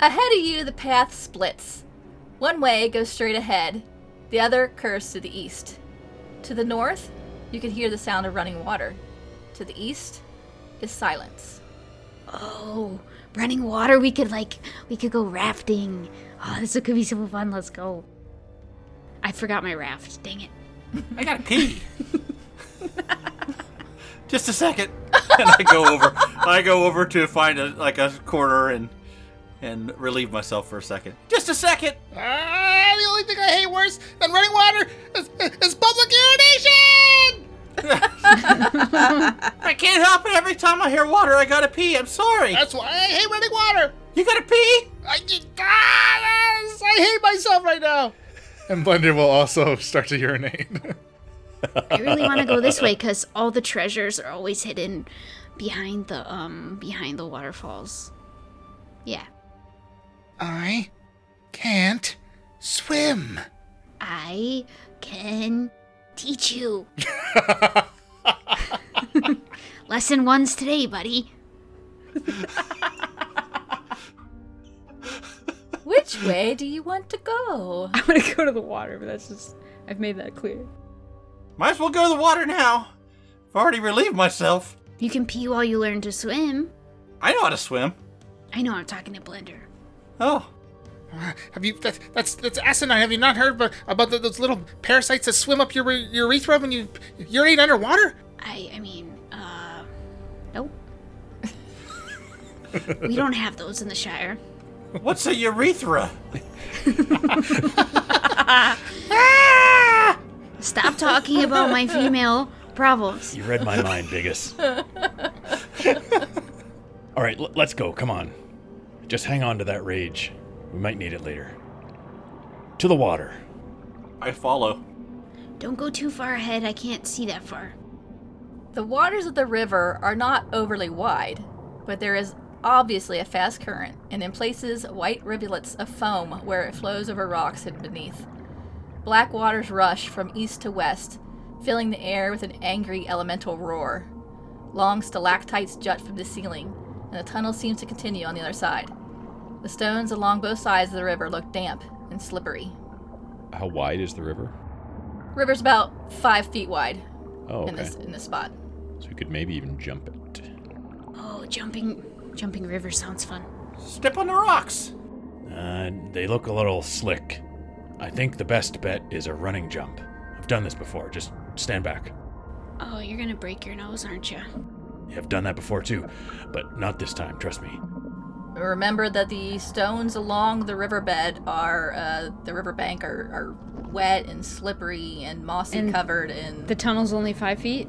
Ahead 0.00 0.32
of 0.32 0.38
you, 0.38 0.64
the 0.64 0.72
path 0.76 1.14
splits. 1.14 1.84
One 2.38 2.60
way 2.60 2.88
goes 2.90 3.08
straight 3.08 3.36
ahead, 3.36 3.82
the 4.30 4.40
other 4.40 4.70
curves 4.76 5.12
to 5.12 5.20
the 5.20 5.38
east. 5.38 5.78
To 6.42 6.54
the 6.54 6.64
north, 6.64 7.10
you 7.52 7.60
can 7.60 7.70
hear 7.70 7.88
the 7.88 7.96
sound 7.96 8.26
of 8.26 8.34
running 8.34 8.64
water. 8.64 8.94
To 9.54 9.64
the 9.64 9.74
east 9.82 10.20
is 10.80 10.90
silence. 10.90 11.53
Oh, 12.40 12.98
running 13.36 13.62
water. 13.62 13.98
We 13.98 14.10
could 14.10 14.30
like 14.30 14.58
we 14.88 14.96
could 14.96 15.12
go 15.12 15.22
rafting. 15.24 16.08
Oh, 16.44 16.56
this 16.60 16.74
could 16.74 16.94
be 16.94 17.04
so 17.04 17.26
fun. 17.26 17.50
Let's 17.50 17.70
go. 17.70 18.04
I 19.22 19.32
forgot 19.32 19.62
my 19.62 19.74
raft. 19.74 20.22
Dang 20.22 20.42
it. 20.42 20.50
I 21.16 21.24
gotta 21.24 21.42
pee. 21.42 21.80
Just 24.28 24.48
a 24.48 24.52
second, 24.52 24.90
and 25.12 25.48
I 25.48 25.62
go 25.62 25.86
over. 25.86 26.12
I 26.16 26.62
go 26.62 26.84
over 26.84 27.06
to 27.06 27.26
find 27.26 27.58
a 27.58 27.66
like 27.68 27.98
a 27.98 28.10
corner 28.24 28.70
and 28.70 28.88
and 29.62 29.98
relieve 29.98 30.32
myself 30.32 30.68
for 30.68 30.78
a 30.78 30.82
second. 30.82 31.14
Just 31.28 31.48
a 31.48 31.54
second. 31.54 31.94
Ah, 32.16 32.94
the 32.98 33.08
only 33.08 33.22
thing 33.24 33.38
I 33.38 33.48
hate 33.48 33.70
worse 33.70 33.98
than 34.20 34.32
running 34.32 34.52
water 34.52 34.90
is, 35.16 35.30
is 35.62 35.74
public 35.74 36.12
urination. 36.12 37.43
I 37.90 39.74
can't 39.76 40.02
help 40.02 40.26
it. 40.26 40.34
Every 40.34 40.54
time 40.54 40.82
I 40.82 40.90
hear 40.90 41.06
water, 41.06 41.34
I 41.34 41.44
gotta 41.44 41.68
pee. 41.68 41.96
I'm 41.96 42.06
sorry. 42.06 42.52
That's 42.52 42.74
why 42.74 42.86
I 42.86 43.06
hate 43.06 43.30
running 43.30 43.50
water. 43.52 43.92
You 44.14 44.24
gotta 44.24 44.42
pee. 44.42 44.88
I 45.06 45.18
just, 45.26 45.46
ah, 45.58 45.64
I 46.84 46.96
hate 46.96 47.22
myself 47.22 47.64
right 47.64 47.80
now. 47.80 48.12
And 48.68 48.84
Blender 48.84 49.14
will 49.14 49.30
also 49.30 49.76
start 49.76 50.08
to 50.08 50.18
urinate. 50.18 50.68
I 51.90 51.96
really 51.96 52.22
want 52.22 52.40
to 52.40 52.46
go 52.46 52.60
this 52.60 52.80
way 52.80 52.94
because 52.94 53.26
all 53.34 53.50
the 53.50 53.60
treasures 53.60 54.20
are 54.20 54.30
always 54.30 54.62
hidden 54.62 55.06
behind 55.56 56.08
the 56.08 56.30
um 56.32 56.76
behind 56.80 57.18
the 57.18 57.26
waterfalls. 57.26 58.12
Yeah, 59.04 59.24
I 60.40 60.90
can't 61.52 62.16
swim. 62.58 63.40
I 64.00 64.64
can 65.00 65.70
teach 66.16 66.52
you. 66.52 66.86
Lesson 69.88 70.24
one's 70.24 70.54
today, 70.56 70.86
buddy. 70.86 71.30
Which 75.84 76.22
way 76.24 76.54
do 76.54 76.66
you 76.66 76.82
want 76.82 77.10
to 77.10 77.18
go? 77.18 77.90
I'm 77.92 78.06
gonna 78.06 78.34
go 78.34 78.44
to 78.44 78.52
the 78.52 78.60
water, 78.60 78.98
but 78.98 79.06
that's 79.06 79.28
just 79.28 79.56
I've 79.88 80.00
made 80.00 80.16
that 80.18 80.34
clear. 80.34 80.66
Might 81.56 81.72
as 81.72 81.78
well 81.78 81.90
go 81.90 82.04
to 82.04 82.08
the 82.14 82.20
water 82.20 82.46
now. 82.46 82.88
I've 83.50 83.56
already 83.56 83.80
relieved 83.80 84.16
myself. 84.16 84.76
You 84.98 85.10
can 85.10 85.26
pee 85.26 85.48
while 85.48 85.62
you 85.62 85.78
learn 85.78 86.00
to 86.02 86.12
swim. 86.12 86.70
I 87.20 87.32
know 87.32 87.42
how 87.42 87.50
to 87.50 87.56
swim. 87.56 87.94
I 88.52 88.62
know 88.62 88.74
I'm 88.74 88.86
talking 88.86 89.14
to 89.14 89.20
Blender. 89.20 89.60
Oh, 90.20 90.46
Have 91.52 91.64
you? 91.64 91.78
That, 91.80 91.98
that's 92.12 92.34
that's 92.34 92.58
asinine. 92.58 93.00
Have 93.00 93.12
you 93.12 93.18
not 93.18 93.36
heard 93.36 93.52
about, 93.52 93.72
about 93.86 94.10
the, 94.10 94.18
those 94.18 94.38
little 94.38 94.60
parasites 94.82 95.26
that 95.26 95.32
swim 95.34 95.60
up 95.60 95.74
your 95.74 95.90
urethra 95.90 96.58
when 96.58 96.72
you 96.72 96.88
urinate 97.18 97.58
underwater? 97.58 98.14
I 98.40 98.70
I 98.74 98.80
mean, 98.80 99.16
uh, 99.32 99.84
nope. 100.54 100.70
we 103.02 103.16
don't 103.16 103.34
have 103.34 103.56
those 103.56 103.82
in 103.82 103.88
the 103.88 103.94
Shire. 103.94 104.36
What's 105.00 105.26
a 105.26 105.34
urethra? 105.34 106.10
Stop 110.60 110.96
talking 110.96 111.44
about 111.44 111.70
my 111.70 111.86
female 111.86 112.50
problems. 112.74 113.36
You 113.36 113.44
read 113.44 113.64
my 113.64 113.82
mind, 113.82 114.06
Biggus. 114.08 114.54
All 117.16 117.22
right, 117.22 117.38
l- 117.38 117.50
let's 117.54 117.74
go. 117.74 117.92
Come 117.92 118.10
on. 118.10 118.32
Just 119.08 119.26
hang 119.26 119.42
on 119.42 119.58
to 119.58 119.64
that 119.64 119.84
rage. 119.84 120.32
We 120.74 120.80
might 120.80 120.98
need 120.98 121.12
it 121.12 121.22
later. 121.22 121.54
To 122.78 122.88
the 122.88 122.96
water. 122.96 123.32
I 124.20 124.32
follow. 124.32 124.82
Don't 125.60 125.78
go 125.78 125.88
too 125.88 126.10
far 126.10 126.34
ahead. 126.34 126.64
I 126.64 126.72
can't 126.72 127.06
see 127.06 127.26
that 127.26 127.44
far. 127.44 127.74
The 128.72 128.82
waters 128.82 129.24
of 129.26 129.36
the 129.36 129.46
river 129.46 130.00
are 130.02 130.16
not 130.16 130.52
overly 130.52 130.88
wide, 130.88 131.44
but 131.86 132.00
there 132.00 132.16
is 132.16 132.34
obviously 132.64 133.20
a 133.20 133.24
fast 133.24 133.60
current, 133.60 133.96
and 134.10 134.20
in 134.20 134.32
places, 134.32 134.84
white 134.84 135.24
rivulets 135.24 135.76
of 135.76 135.88
foam 135.88 136.32
where 136.44 136.64
it 136.64 136.74
flows 136.74 137.08
over 137.08 137.28
rocks 137.28 137.62
hidden 137.62 137.80
beneath. 137.80 138.26
Black 139.04 139.32
waters 139.32 139.70
rush 139.70 140.08
from 140.08 140.32
east 140.34 140.62
to 140.62 140.72
west, 140.72 141.20
filling 141.62 141.90
the 141.90 142.00
air 142.00 142.32
with 142.32 142.42
an 142.42 142.58
angry 142.62 143.06
elemental 143.06 143.56
roar. 143.56 144.08
Long 144.72 145.02
stalactites 145.02 145.76
jut 145.76 146.00
from 146.00 146.16
the 146.16 146.24
ceiling, 146.24 146.74
and 147.12 147.20
the 147.20 147.30
tunnel 147.30 147.52
seems 147.52 147.78
to 147.78 147.86
continue 147.86 148.26
on 148.26 148.34
the 148.34 148.40
other 148.40 148.52
side. 148.52 148.90
The 149.64 149.70
stones 149.70 150.12
along 150.12 150.42
both 150.42 150.58
sides 150.58 150.90
of 150.90 150.96
the 150.96 151.04
river 151.04 151.30
look 151.30 151.50
damp 151.50 151.82
and 152.10 152.20
slippery. 152.20 152.70
How 153.54 153.66
wide 153.66 153.98
is 153.98 154.12
the 154.12 154.22
river? 154.22 154.52
River's 155.34 155.62
about 155.62 156.12
five 156.12 156.46
feet 156.48 156.68
wide 156.68 157.02
Oh, 157.48 157.62
in 157.66 157.74
okay. 157.74 157.82
this 157.82 157.94
in 157.94 158.12
this 158.12 158.24
spot. 158.24 158.52
So 158.98 159.08
we 159.08 159.14
could 159.14 159.30
maybe 159.30 159.54
even 159.54 159.78
jump 159.78 160.06
it. 160.08 160.50
Oh, 161.16 161.46
jumping, 161.48 162.04
jumping 162.34 162.66
river 162.66 162.90
sounds 162.90 163.24
fun. 163.24 163.42
Step 163.78 164.18
on 164.18 164.26
the 164.26 164.34
rocks. 164.34 164.92
Uh, 165.50 165.90
they 166.12 166.26
look 166.26 166.46
a 166.46 166.52
little 166.52 166.82
slick. 166.82 167.40
I 168.00 168.10
think 168.10 168.36
the 168.36 168.44
best 168.44 168.82
bet 168.82 169.02
is 169.10 169.28
a 169.28 169.34
running 169.34 169.70
jump. 169.70 169.98
I've 170.36 170.46
done 170.46 170.62
this 170.62 170.74
before. 170.74 171.08
Just 171.08 171.32
stand 171.56 171.84
back. 171.84 172.12
Oh, 172.80 172.98
you're 172.98 173.18
gonna 173.18 173.34
break 173.34 173.64
your 173.64 173.76
nose, 173.76 174.04
aren't 174.04 174.30
you? 174.30 174.40
I've 175.16 175.30
done 175.30 175.44
that 175.44 175.56
before 175.56 175.80
too, 175.80 176.06
but 176.52 176.78
not 176.78 176.98
this 176.98 177.14
time, 177.14 177.38
trust 177.38 177.62
me. 177.62 177.70
Remember 178.54 179.10
that 179.10 179.28
the 179.28 179.58
stones 179.58 180.14
along 180.16 180.66
the 180.66 180.76
riverbed 180.76 181.40
are 181.46 181.92
uh, 181.94 182.30
the 182.44 182.54
riverbank 182.54 183.02
are, 183.04 183.28
are 183.32 183.56
wet 183.90 184.26
and 184.26 184.44
slippery 184.44 185.22
and 185.24 185.44
mossy 185.44 185.78
And 185.78 185.92
covered, 185.92 186.30
and 186.30 186.66
The 186.68 186.74
tunnel's 186.74 187.12
only 187.12 187.32
five 187.32 187.58
feet. 187.58 187.88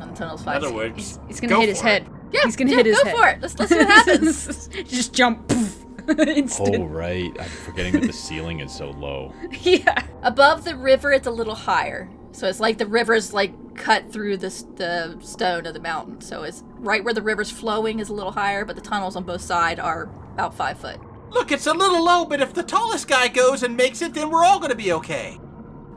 and 0.00 0.10
the 0.12 0.16
tunnel's 0.16 0.40
In 0.40 0.44
five. 0.46 0.56
other 0.56 0.68
feet. 0.68 0.74
words, 0.76 0.96
He's, 0.96 1.18
he's 1.28 1.40
gonna 1.40 1.52
go 1.54 1.60
hit 1.60 1.68
his 1.68 1.80
for 1.80 1.86
it. 1.88 1.90
head. 2.02 2.10
yeah, 2.32 2.40
he's 2.44 2.56
gonna 2.56 2.70
yeah, 2.70 2.76
hit 2.78 2.86
his 2.86 2.98
go 2.98 3.04
head. 3.10 3.16
for 3.16 3.28
it. 3.28 3.40
Let's, 3.42 3.58
let's 3.58 3.70
see 3.72 3.78
what 3.78 3.88
happens. 3.88 4.68
Just 4.84 5.12
jump. 5.12 5.48
poof, 5.48 5.84
Instant. 6.18 6.76
Oh, 6.76 6.84
right. 6.84 7.34
I'm 7.38 7.48
forgetting 7.48 7.92
that 7.94 8.02
the 8.06 8.12
ceiling 8.12 8.60
is 8.60 8.72
so 8.72 8.90
low. 8.90 9.32
Yeah. 9.62 10.02
Above 10.22 10.64
the 10.64 10.76
river, 10.76 11.12
it's 11.12 11.26
a 11.26 11.30
little 11.30 11.54
higher, 11.54 12.10
so 12.32 12.46
it's 12.48 12.60
like 12.60 12.78
the 12.78 12.86
river's 12.86 13.32
like 13.32 13.52
cut 13.74 14.12
through 14.12 14.36
the 14.38 14.48
the 14.76 15.18
stone 15.20 15.66
of 15.66 15.74
the 15.74 15.80
mountain. 15.80 16.20
So 16.20 16.42
it's 16.42 16.62
right 16.78 17.04
where 17.04 17.14
the 17.14 17.22
river's 17.22 17.50
flowing 17.50 17.98
is 17.98 18.08
a 18.08 18.14
little 18.14 18.32
higher, 18.32 18.64
but 18.64 18.76
the 18.76 18.82
tunnels 18.82 19.16
on 19.16 19.24
both 19.24 19.40
sides 19.40 19.80
are 19.80 20.04
about 20.32 20.54
five 20.54 20.78
foot. 20.78 20.98
Look, 21.30 21.50
it's 21.50 21.66
a 21.66 21.72
little 21.72 22.04
low, 22.04 22.24
but 22.24 22.40
if 22.40 22.54
the 22.54 22.62
tallest 22.62 23.08
guy 23.08 23.28
goes 23.28 23.62
and 23.62 23.76
makes 23.76 24.00
it, 24.02 24.14
then 24.14 24.30
we're 24.30 24.44
all 24.44 24.60
gonna 24.60 24.74
be 24.74 24.92
okay. 24.92 25.34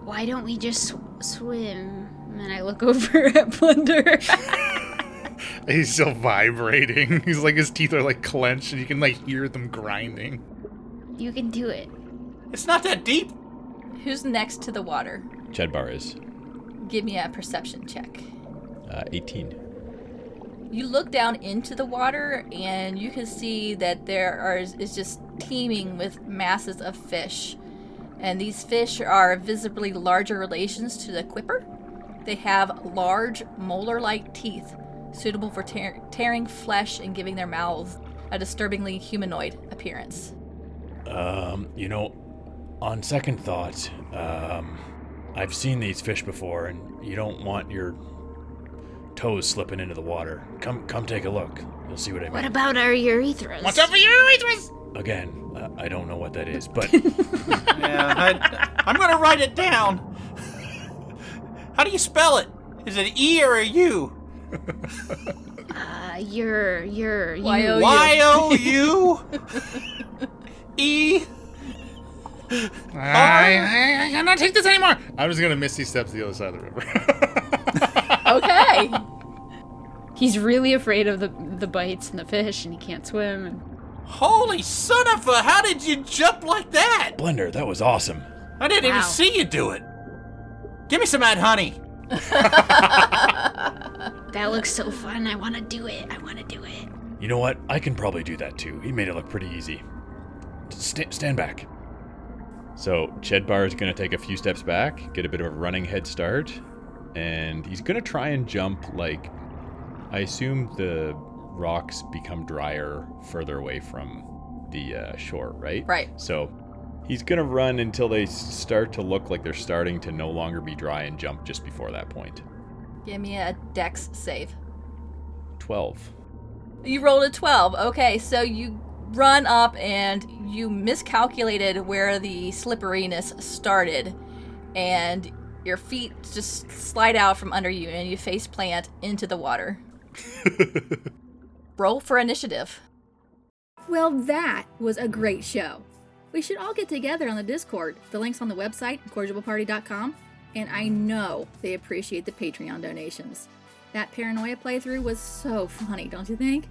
Why 0.04 0.26
don't 0.26 0.44
we 0.44 0.58
just 0.58 0.88
sw- 0.88 0.96
swim? 1.22 2.10
And 2.40 2.54
I 2.54 2.62
look 2.62 2.82
over 2.84 3.28
at 3.28 3.58
Blunder. 3.60 4.20
He's 5.68 5.94
still 5.94 6.14
vibrating. 6.14 7.22
He's 7.26 7.40
like 7.40 7.56
his 7.56 7.70
teeth 7.70 7.94
are 7.94 8.02
like 8.02 8.24
clenched, 8.24 8.72
and 8.72 8.82
you 8.82 8.88
can 8.88 9.00
like 9.00 9.26
hear 9.28 9.48
them 9.48 9.68
grinding. 9.68 10.44
You 11.18 11.32
can 11.32 11.50
do 11.52 11.68
it. 11.68 11.90
It's 12.54 12.68
not 12.68 12.84
that 12.84 13.04
deep. 13.04 13.32
Who's 14.04 14.24
next 14.24 14.62
to 14.64 14.72
the 14.72 14.82
water? 14.82 15.24
Chedbar 15.52 15.94
is 15.94 16.16
Give 16.88 17.04
me 17.04 17.18
a 17.18 17.30
perception 17.30 17.86
check. 17.86 18.22
uh, 18.92 19.04
18. 19.12 20.70
You 20.72 20.88
look 20.88 21.12
down 21.12 21.36
into 21.36 21.76
the 21.76 21.86
water 21.86 22.46
and 22.52 23.00
you 23.00 23.10
can 23.12 23.26
see 23.26 23.74
that 23.76 24.06
there 24.06 24.40
are 24.40 24.58
is 24.58 24.96
just 24.96 25.22
teeming 25.40 25.98
with 25.98 26.22
masses 26.28 26.82
of 26.82 26.96
fish. 26.96 27.56
And 28.20 28.42
these 28.42 28.64
fish 28.64 29.00
are 29.00 29.36
visibly 29.38 29.94
larger 29.94 30.40
relations 30.40 30.98
to 31.06 31.12
the 31.12 31.24
quipper. 31.24 31.64
They 32.26 32.36
have 32.36 32.86
large 32.94 33.44
molar-like 33.58 34.34
teeth 34.34 34.76
suitable 35.14 35.50
for 35.50 35.64
tear- 35.64 36.02
tearing 36.12 36.46
flesh 36.46 37.00
and 37.00 37.16
giving 37.16 37.36
their 37.36 37.48
mouths 37.48 37.98
a 38.32 38.40
disturbingly 38.40 38.98
humanoid 38.98 39.56
appearance. 39.72 40.34
Um, 41.08 41.70
you 41.76 41.88
know, 41.88 42.14
on 42.82 43.02
second 43.02 43.40
thought, 43.40 43.90
um, 44.14 44.78
I've 45.38 45.54
seen 45.54 45.80
these 45.80 46.02
fish 46.02 46.24
before, 46.24 46.66
and 46.66 47.06
you 47.06 47.16
don't 47.16 47.44
want 47.44 47.70
your 47.70 47.96
toes 49.16 49.48
slipping 49.48 49.80
into 49.80 49.94
the 49.94 50.02
water. 50.02 50.44
Come, 50.62 50.86
come, 50.88 51.06
take 51.06 51.26
a 51.26 51.30
look. 51.30 51.62
You'll 51.88 51.98
see 51.98 52.12
what 52.12 52.22
I 52.22 52.26
mean. 52.26 52.34
What 52.34 52.46
about 52.46 52.76
our 52.76 52.92
urethras? 52.92 53.64
What's 53.64 53.78
up 53.78 53.90
for 53.90 53.98
your 53.98 54.12
urethras? 54.12 54.98
Again, 54.98 55.52
uh, 55.56 55.70
I 55.78 55.88
don't 55.88 56.08
know 56.08 56.18
what 56.18 56.34
that 56.34 56.48
is, 56.48 56.68
but 56.68 56.92
Yeah, 56.94 58.14
I, 58.18 58.70
I'm 58.86 58.96
gonna 58.96 59.18
write 59.18 59.40
it 59.40 59.54
down. 59.54 60.00
How 61.76 61.84
do 61.84 61.92
you 61.92 62.00
spell 62.00 62.38
it? 62.40 62.48
Is 62.88 62.98
it 62.98 63.20
E 63.20 63.44
or 63.44 63.56
a 63.58 63.64
U? 63.64 64.14
Uh, 65.76 66.18
you're, 66.20 66.84
you're, 66.86 67.36
you. 67.36 67.44
Y 67.44 67.68
O 67.68 67.78
U. 67.78 67.84
Y 67.84 68.20
O 68.24 68.54
U 68.54 69.20
E. 70.78 71.24
I, 72.50 72.70
I, 72.96 74.06
I 74.06 74.10
cannot 74.12 74.38
take 74.38 74.54
this 74.54 74.66
anymore. 74.66 74.98
I'm 75.18 75.30
just 75.30 75.42
gonna 75.42 75.56
misty 75.56 75.84
steps 75.84 76.12
to 76.12 76.18
the 76.18 76.24
other 76.24 76.34
side 76.34 76.54
of 76.54 76.62
the 76.62 76.72
river. 76.72 76.84
Okay. 78.28 78.92
He's 80.16 80.38
really 80.38 80.74
afraid 80.74 81.08
of 81.08 81.22
the 81.22 81.30
the 81.30 81.68
bites 81.68 82.10
and 82.10 82.20
the 82.20 82.26
fish, 82.26 82.66
and 82.66 82.74
he 82.74 82.80
can't 82.80 83.08
swim. 83.08 83.46
And 83.46 83.62
Holy 84.04 84.62
son 84.62 85.08
of 85.14 85.26
a! 85.30 85.42
How 85.44 85.62
did 85.62 85.82
you 85.82 86.04
jump 86.04 86.44
like 86.44 86.72
that? 86.72 87.14
Blender, 87.18 87.50
that 87.54 87.66
was 87.66 87.82
awesome. 87.82 88.22
I 88.60 88.68
didn't 88.68 88.90
even 88.90 89.02
see 89.04 89.38
you 89.38 89.46
do 89.46 89.70
it. 89.72 89.82
Give 90.90 91.00
me 91.00 91.06
some 91.06 91.24
Ad 91.24 91.38
Honey. 91.38 91.76
That 94.34 94.52
looks 94.52 94.72
so 94.72 94.92
fun. 94.92 95.26
I 95.26 95.36
want 95.36 95.56
to 95.56 95.62
do 95.62 95.88
it. 95.88 96.06
I 96.12 96.18
want 96.20 96.38
to 96.38 96.44
do 96.44 96.64
it. 96.64 96.90
You 97.20 97.28
know 97.28 97.40
what? 97.40 97.58
I 97.70 97.80
can 97.80 97.96
probably 97.96 98.24
do 98.24 98.38
that 98.38 98.58
too. 98.58 98.80
He 98.82 98.92
made 98.92 99.08
it 99.08 99.16
look 99.16 99.30
pretty 99.30 99.48
easy. 99.48 99.82
St- 100.70 101.14
stand 101.14 101.38
back. 101.38 101.66
So 102.78 103.08
Chedbar 103.22 103.66
is 103.66 103.74
going 103.74 103.92
to 103.92 103.98
take 103.98 104.14
a 104.14 104.20
few 104.20 104.38
steps 104.38 104.62
back, 104.62 105.12
get 105.14 105.26
a 105.26 105.30
bit 105.30 105.42
of 105.42 105.48
a 105.48 105.50
running 105.50 105.84
head 105.84 106.06
start, 106.06 106.62
and 107.16 107.66
he's 107.66 107.82
going 107.82 107.96
to 107.96 108.08
try 108.08 108.30
and 108.30 108.48
jump 108.48 108.94
like. 108.94 109.32
I 110.12 110.20
assume 110.20 110.72
the 110.78 111.14
rocks 111.16 112.04
become 112.14 112.46
drier 112.46 113.08
further 113.32 113.58
away 113.58 113.80
from 113.80 114.68
the 114.72 114.96
uh, 114.96 115.18
shore, 115.18 115.54
right? 115.58 115.84
Right. 115.88 116.10
So 116.22 116.52
he's 117.08 117.24
going 117.24 117.38
to 117.38 117.44
run 117.44 117.80
until 117.80 118.08
they 118.08 118.28
start 118.28 118.94
to 118.94 119.02
look 119.02 119.32
like 119.32 119.44
they're 119.44 119.54
starting 119.54 120.00
to 120.02 120.12
no 120.12 120.30
longer 120.30 120.62
be 120.62 120.76
dry 120.76 121.04
and 121.04 121.18
jump 121.18 121.44
just 121.44 121.66
before 121.66 121.92
that 121.92 122.10
point. 122.10 122.44
Give 123.08 123.20
me 123.20 123.38
a 123.38 123.58
dex 123.74 124.10
save. 124.14 124.56
12. 125.58 126.14
You 126.86 127.02
rolled 127.02 127.24
a 127.24 127.32
12. 127.32 127.74
Okay, 127.76 128.20
so 128.20 128.42
you 128.42 128.80
run 129.10 129.46
up 129.46 129.76
and 129.78 130.26
you 130.48 130.70
miscalculated 130.70 131.78
where 131.86 132.20
the 132.20 132.52
slipperiness 132.52 133.34
started, 133.40 134.16
and 134.76 135.32
your 135.66 135.78
feet 135.78 136.14
just 136.34 136.70
slide 136.72 137.16
out 137.16 137.38
from 137.38 137.54
under 137.54 137.70
you 137.70 137.90
and 137.90 138.10
you 138.10 138.18
face 138.18 138.48
plant 138.48 138.90
into 139.02 139.28
the 139.28 139.38
water. 139.38 139.80
Roll 141.78 142.00
for 142.00 142.18
initiative. 142.18 142.80
Well, 143.88 144.12
that 144.12 144.66
was 144.80 144.98
a 144.98 145.08
great 145.08 145.44
show. 145.44 145.84
We 146.32 146.42
should 146.42 146.58
all 146.58 146.74
get 146.74 146.90
together 146.90 147.30
on 147.30 147.36
the 147.36 147.44
Discord. 147.44 147.98
The 148.12 148.20
link's 148.20 148.42
on 148.42 148.50
the 148.50 148.56
website, 148.56 149.00
cordialparty.com, 149.12 150.16
and 150.56 150.70
I 150.70 150.88
know 150.88 151.48
they 151.62 151.74
appreciate 151.74 152.26
the 152.26 152.32
Patreon 152.32 152.82
donations. 152.82 153.48
That 153.94 154.12
paranoia 154.12 154.58
playthrough 154.58 155.04
was 155.04 155.20
so 155.20 155.68
funny, 155.68 156.08
don't 156.08 156.30
you 156.30 156.36
think? 156.36 156.66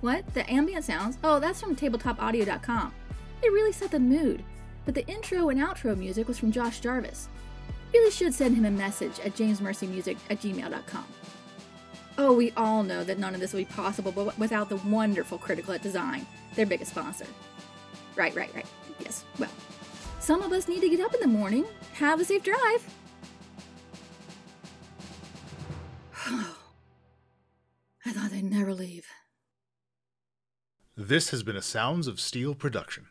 What? 0.00 0.32
The 0.34 0.48
ambient 0.50 0.84
sounds? 0.84 1.18
Oh, 1.24 1.40
that's 1.40 1.60
from 1.60 1.74
tabletopaudio.com. 1.74 2.94
It 3.42 3.52
really 3.52 3.72
set 3.72 3.90
the 3.90 3.98
mood. 3.98 4.42
But 4.84 4.94
the 4.94 5.06
intro 5.06 5.48
and 5.48 5.60
outro 5.60 5.96
music 5.96 6.28
was 6.28 6.38
from 6.38 6.52
Josh 6.52 6.80
Jarvis. 6.80 7.28
Really 7.92 8.10
should 8.10 8.34
send 8.34 8.56
him 8.56 8.64
a 8.64 8.70
message 8.70 9.18
at 9.20 9.34
jamesmercymusic 9.34 10.16
at 10.30 10.40
gmail.com. 10.40 11.06
Oh, 12.18 12.32
we 12.32 12.52
all 12.56 12.82
know 12.82 13.04
that 13.04 13.18
none 13.18 13.34
of 13.34 13.40
this 13.40 13.52
would 13.52 13.68
be 13.68 13.74
possible 13.74 14.10
but 14.12 14.38
without 14.38 14.68
the 14.68 14.76
wonderful 14.76 15.38
Critical 15.38 15.72
Hit 15.72 15.82
Design, 15.82 16.26
their 16.54 16.66
biggest 16.66 16.92
sponsor. 16.92 17.26
Right, 18.16 18.34
right, 18.34 18.54
right. 18.54 18.66
Yes, 19.00 19.24
well. 19.38 19.50
Some 20.20 20.42
of 20.42 20.52
us 20.52 20.66
need 20.66 20.80
to 20.80 20.88
get 20.88 21.00
up 21.00 21.14
in 21.14 21.20
the 21.20 21.26
morning. 21.26 21.66
Have 21.94 22.20
a 22.20 22.24
safe 22.24 22.42
drive. 22.42 22.94
I 28.04 28.12
thought 28.12 28.30
they'd 28.30 28.42
never 28.42 28.74
leave. 28.74 29.06
This 30.98 31.28
has 31.28 31.42
been 31.42 31.56
a 31.56 31.62
Sounds 31.62 32.06
of 32.06 32.18
Steel 32.18 32.54
production. 32.54 33.08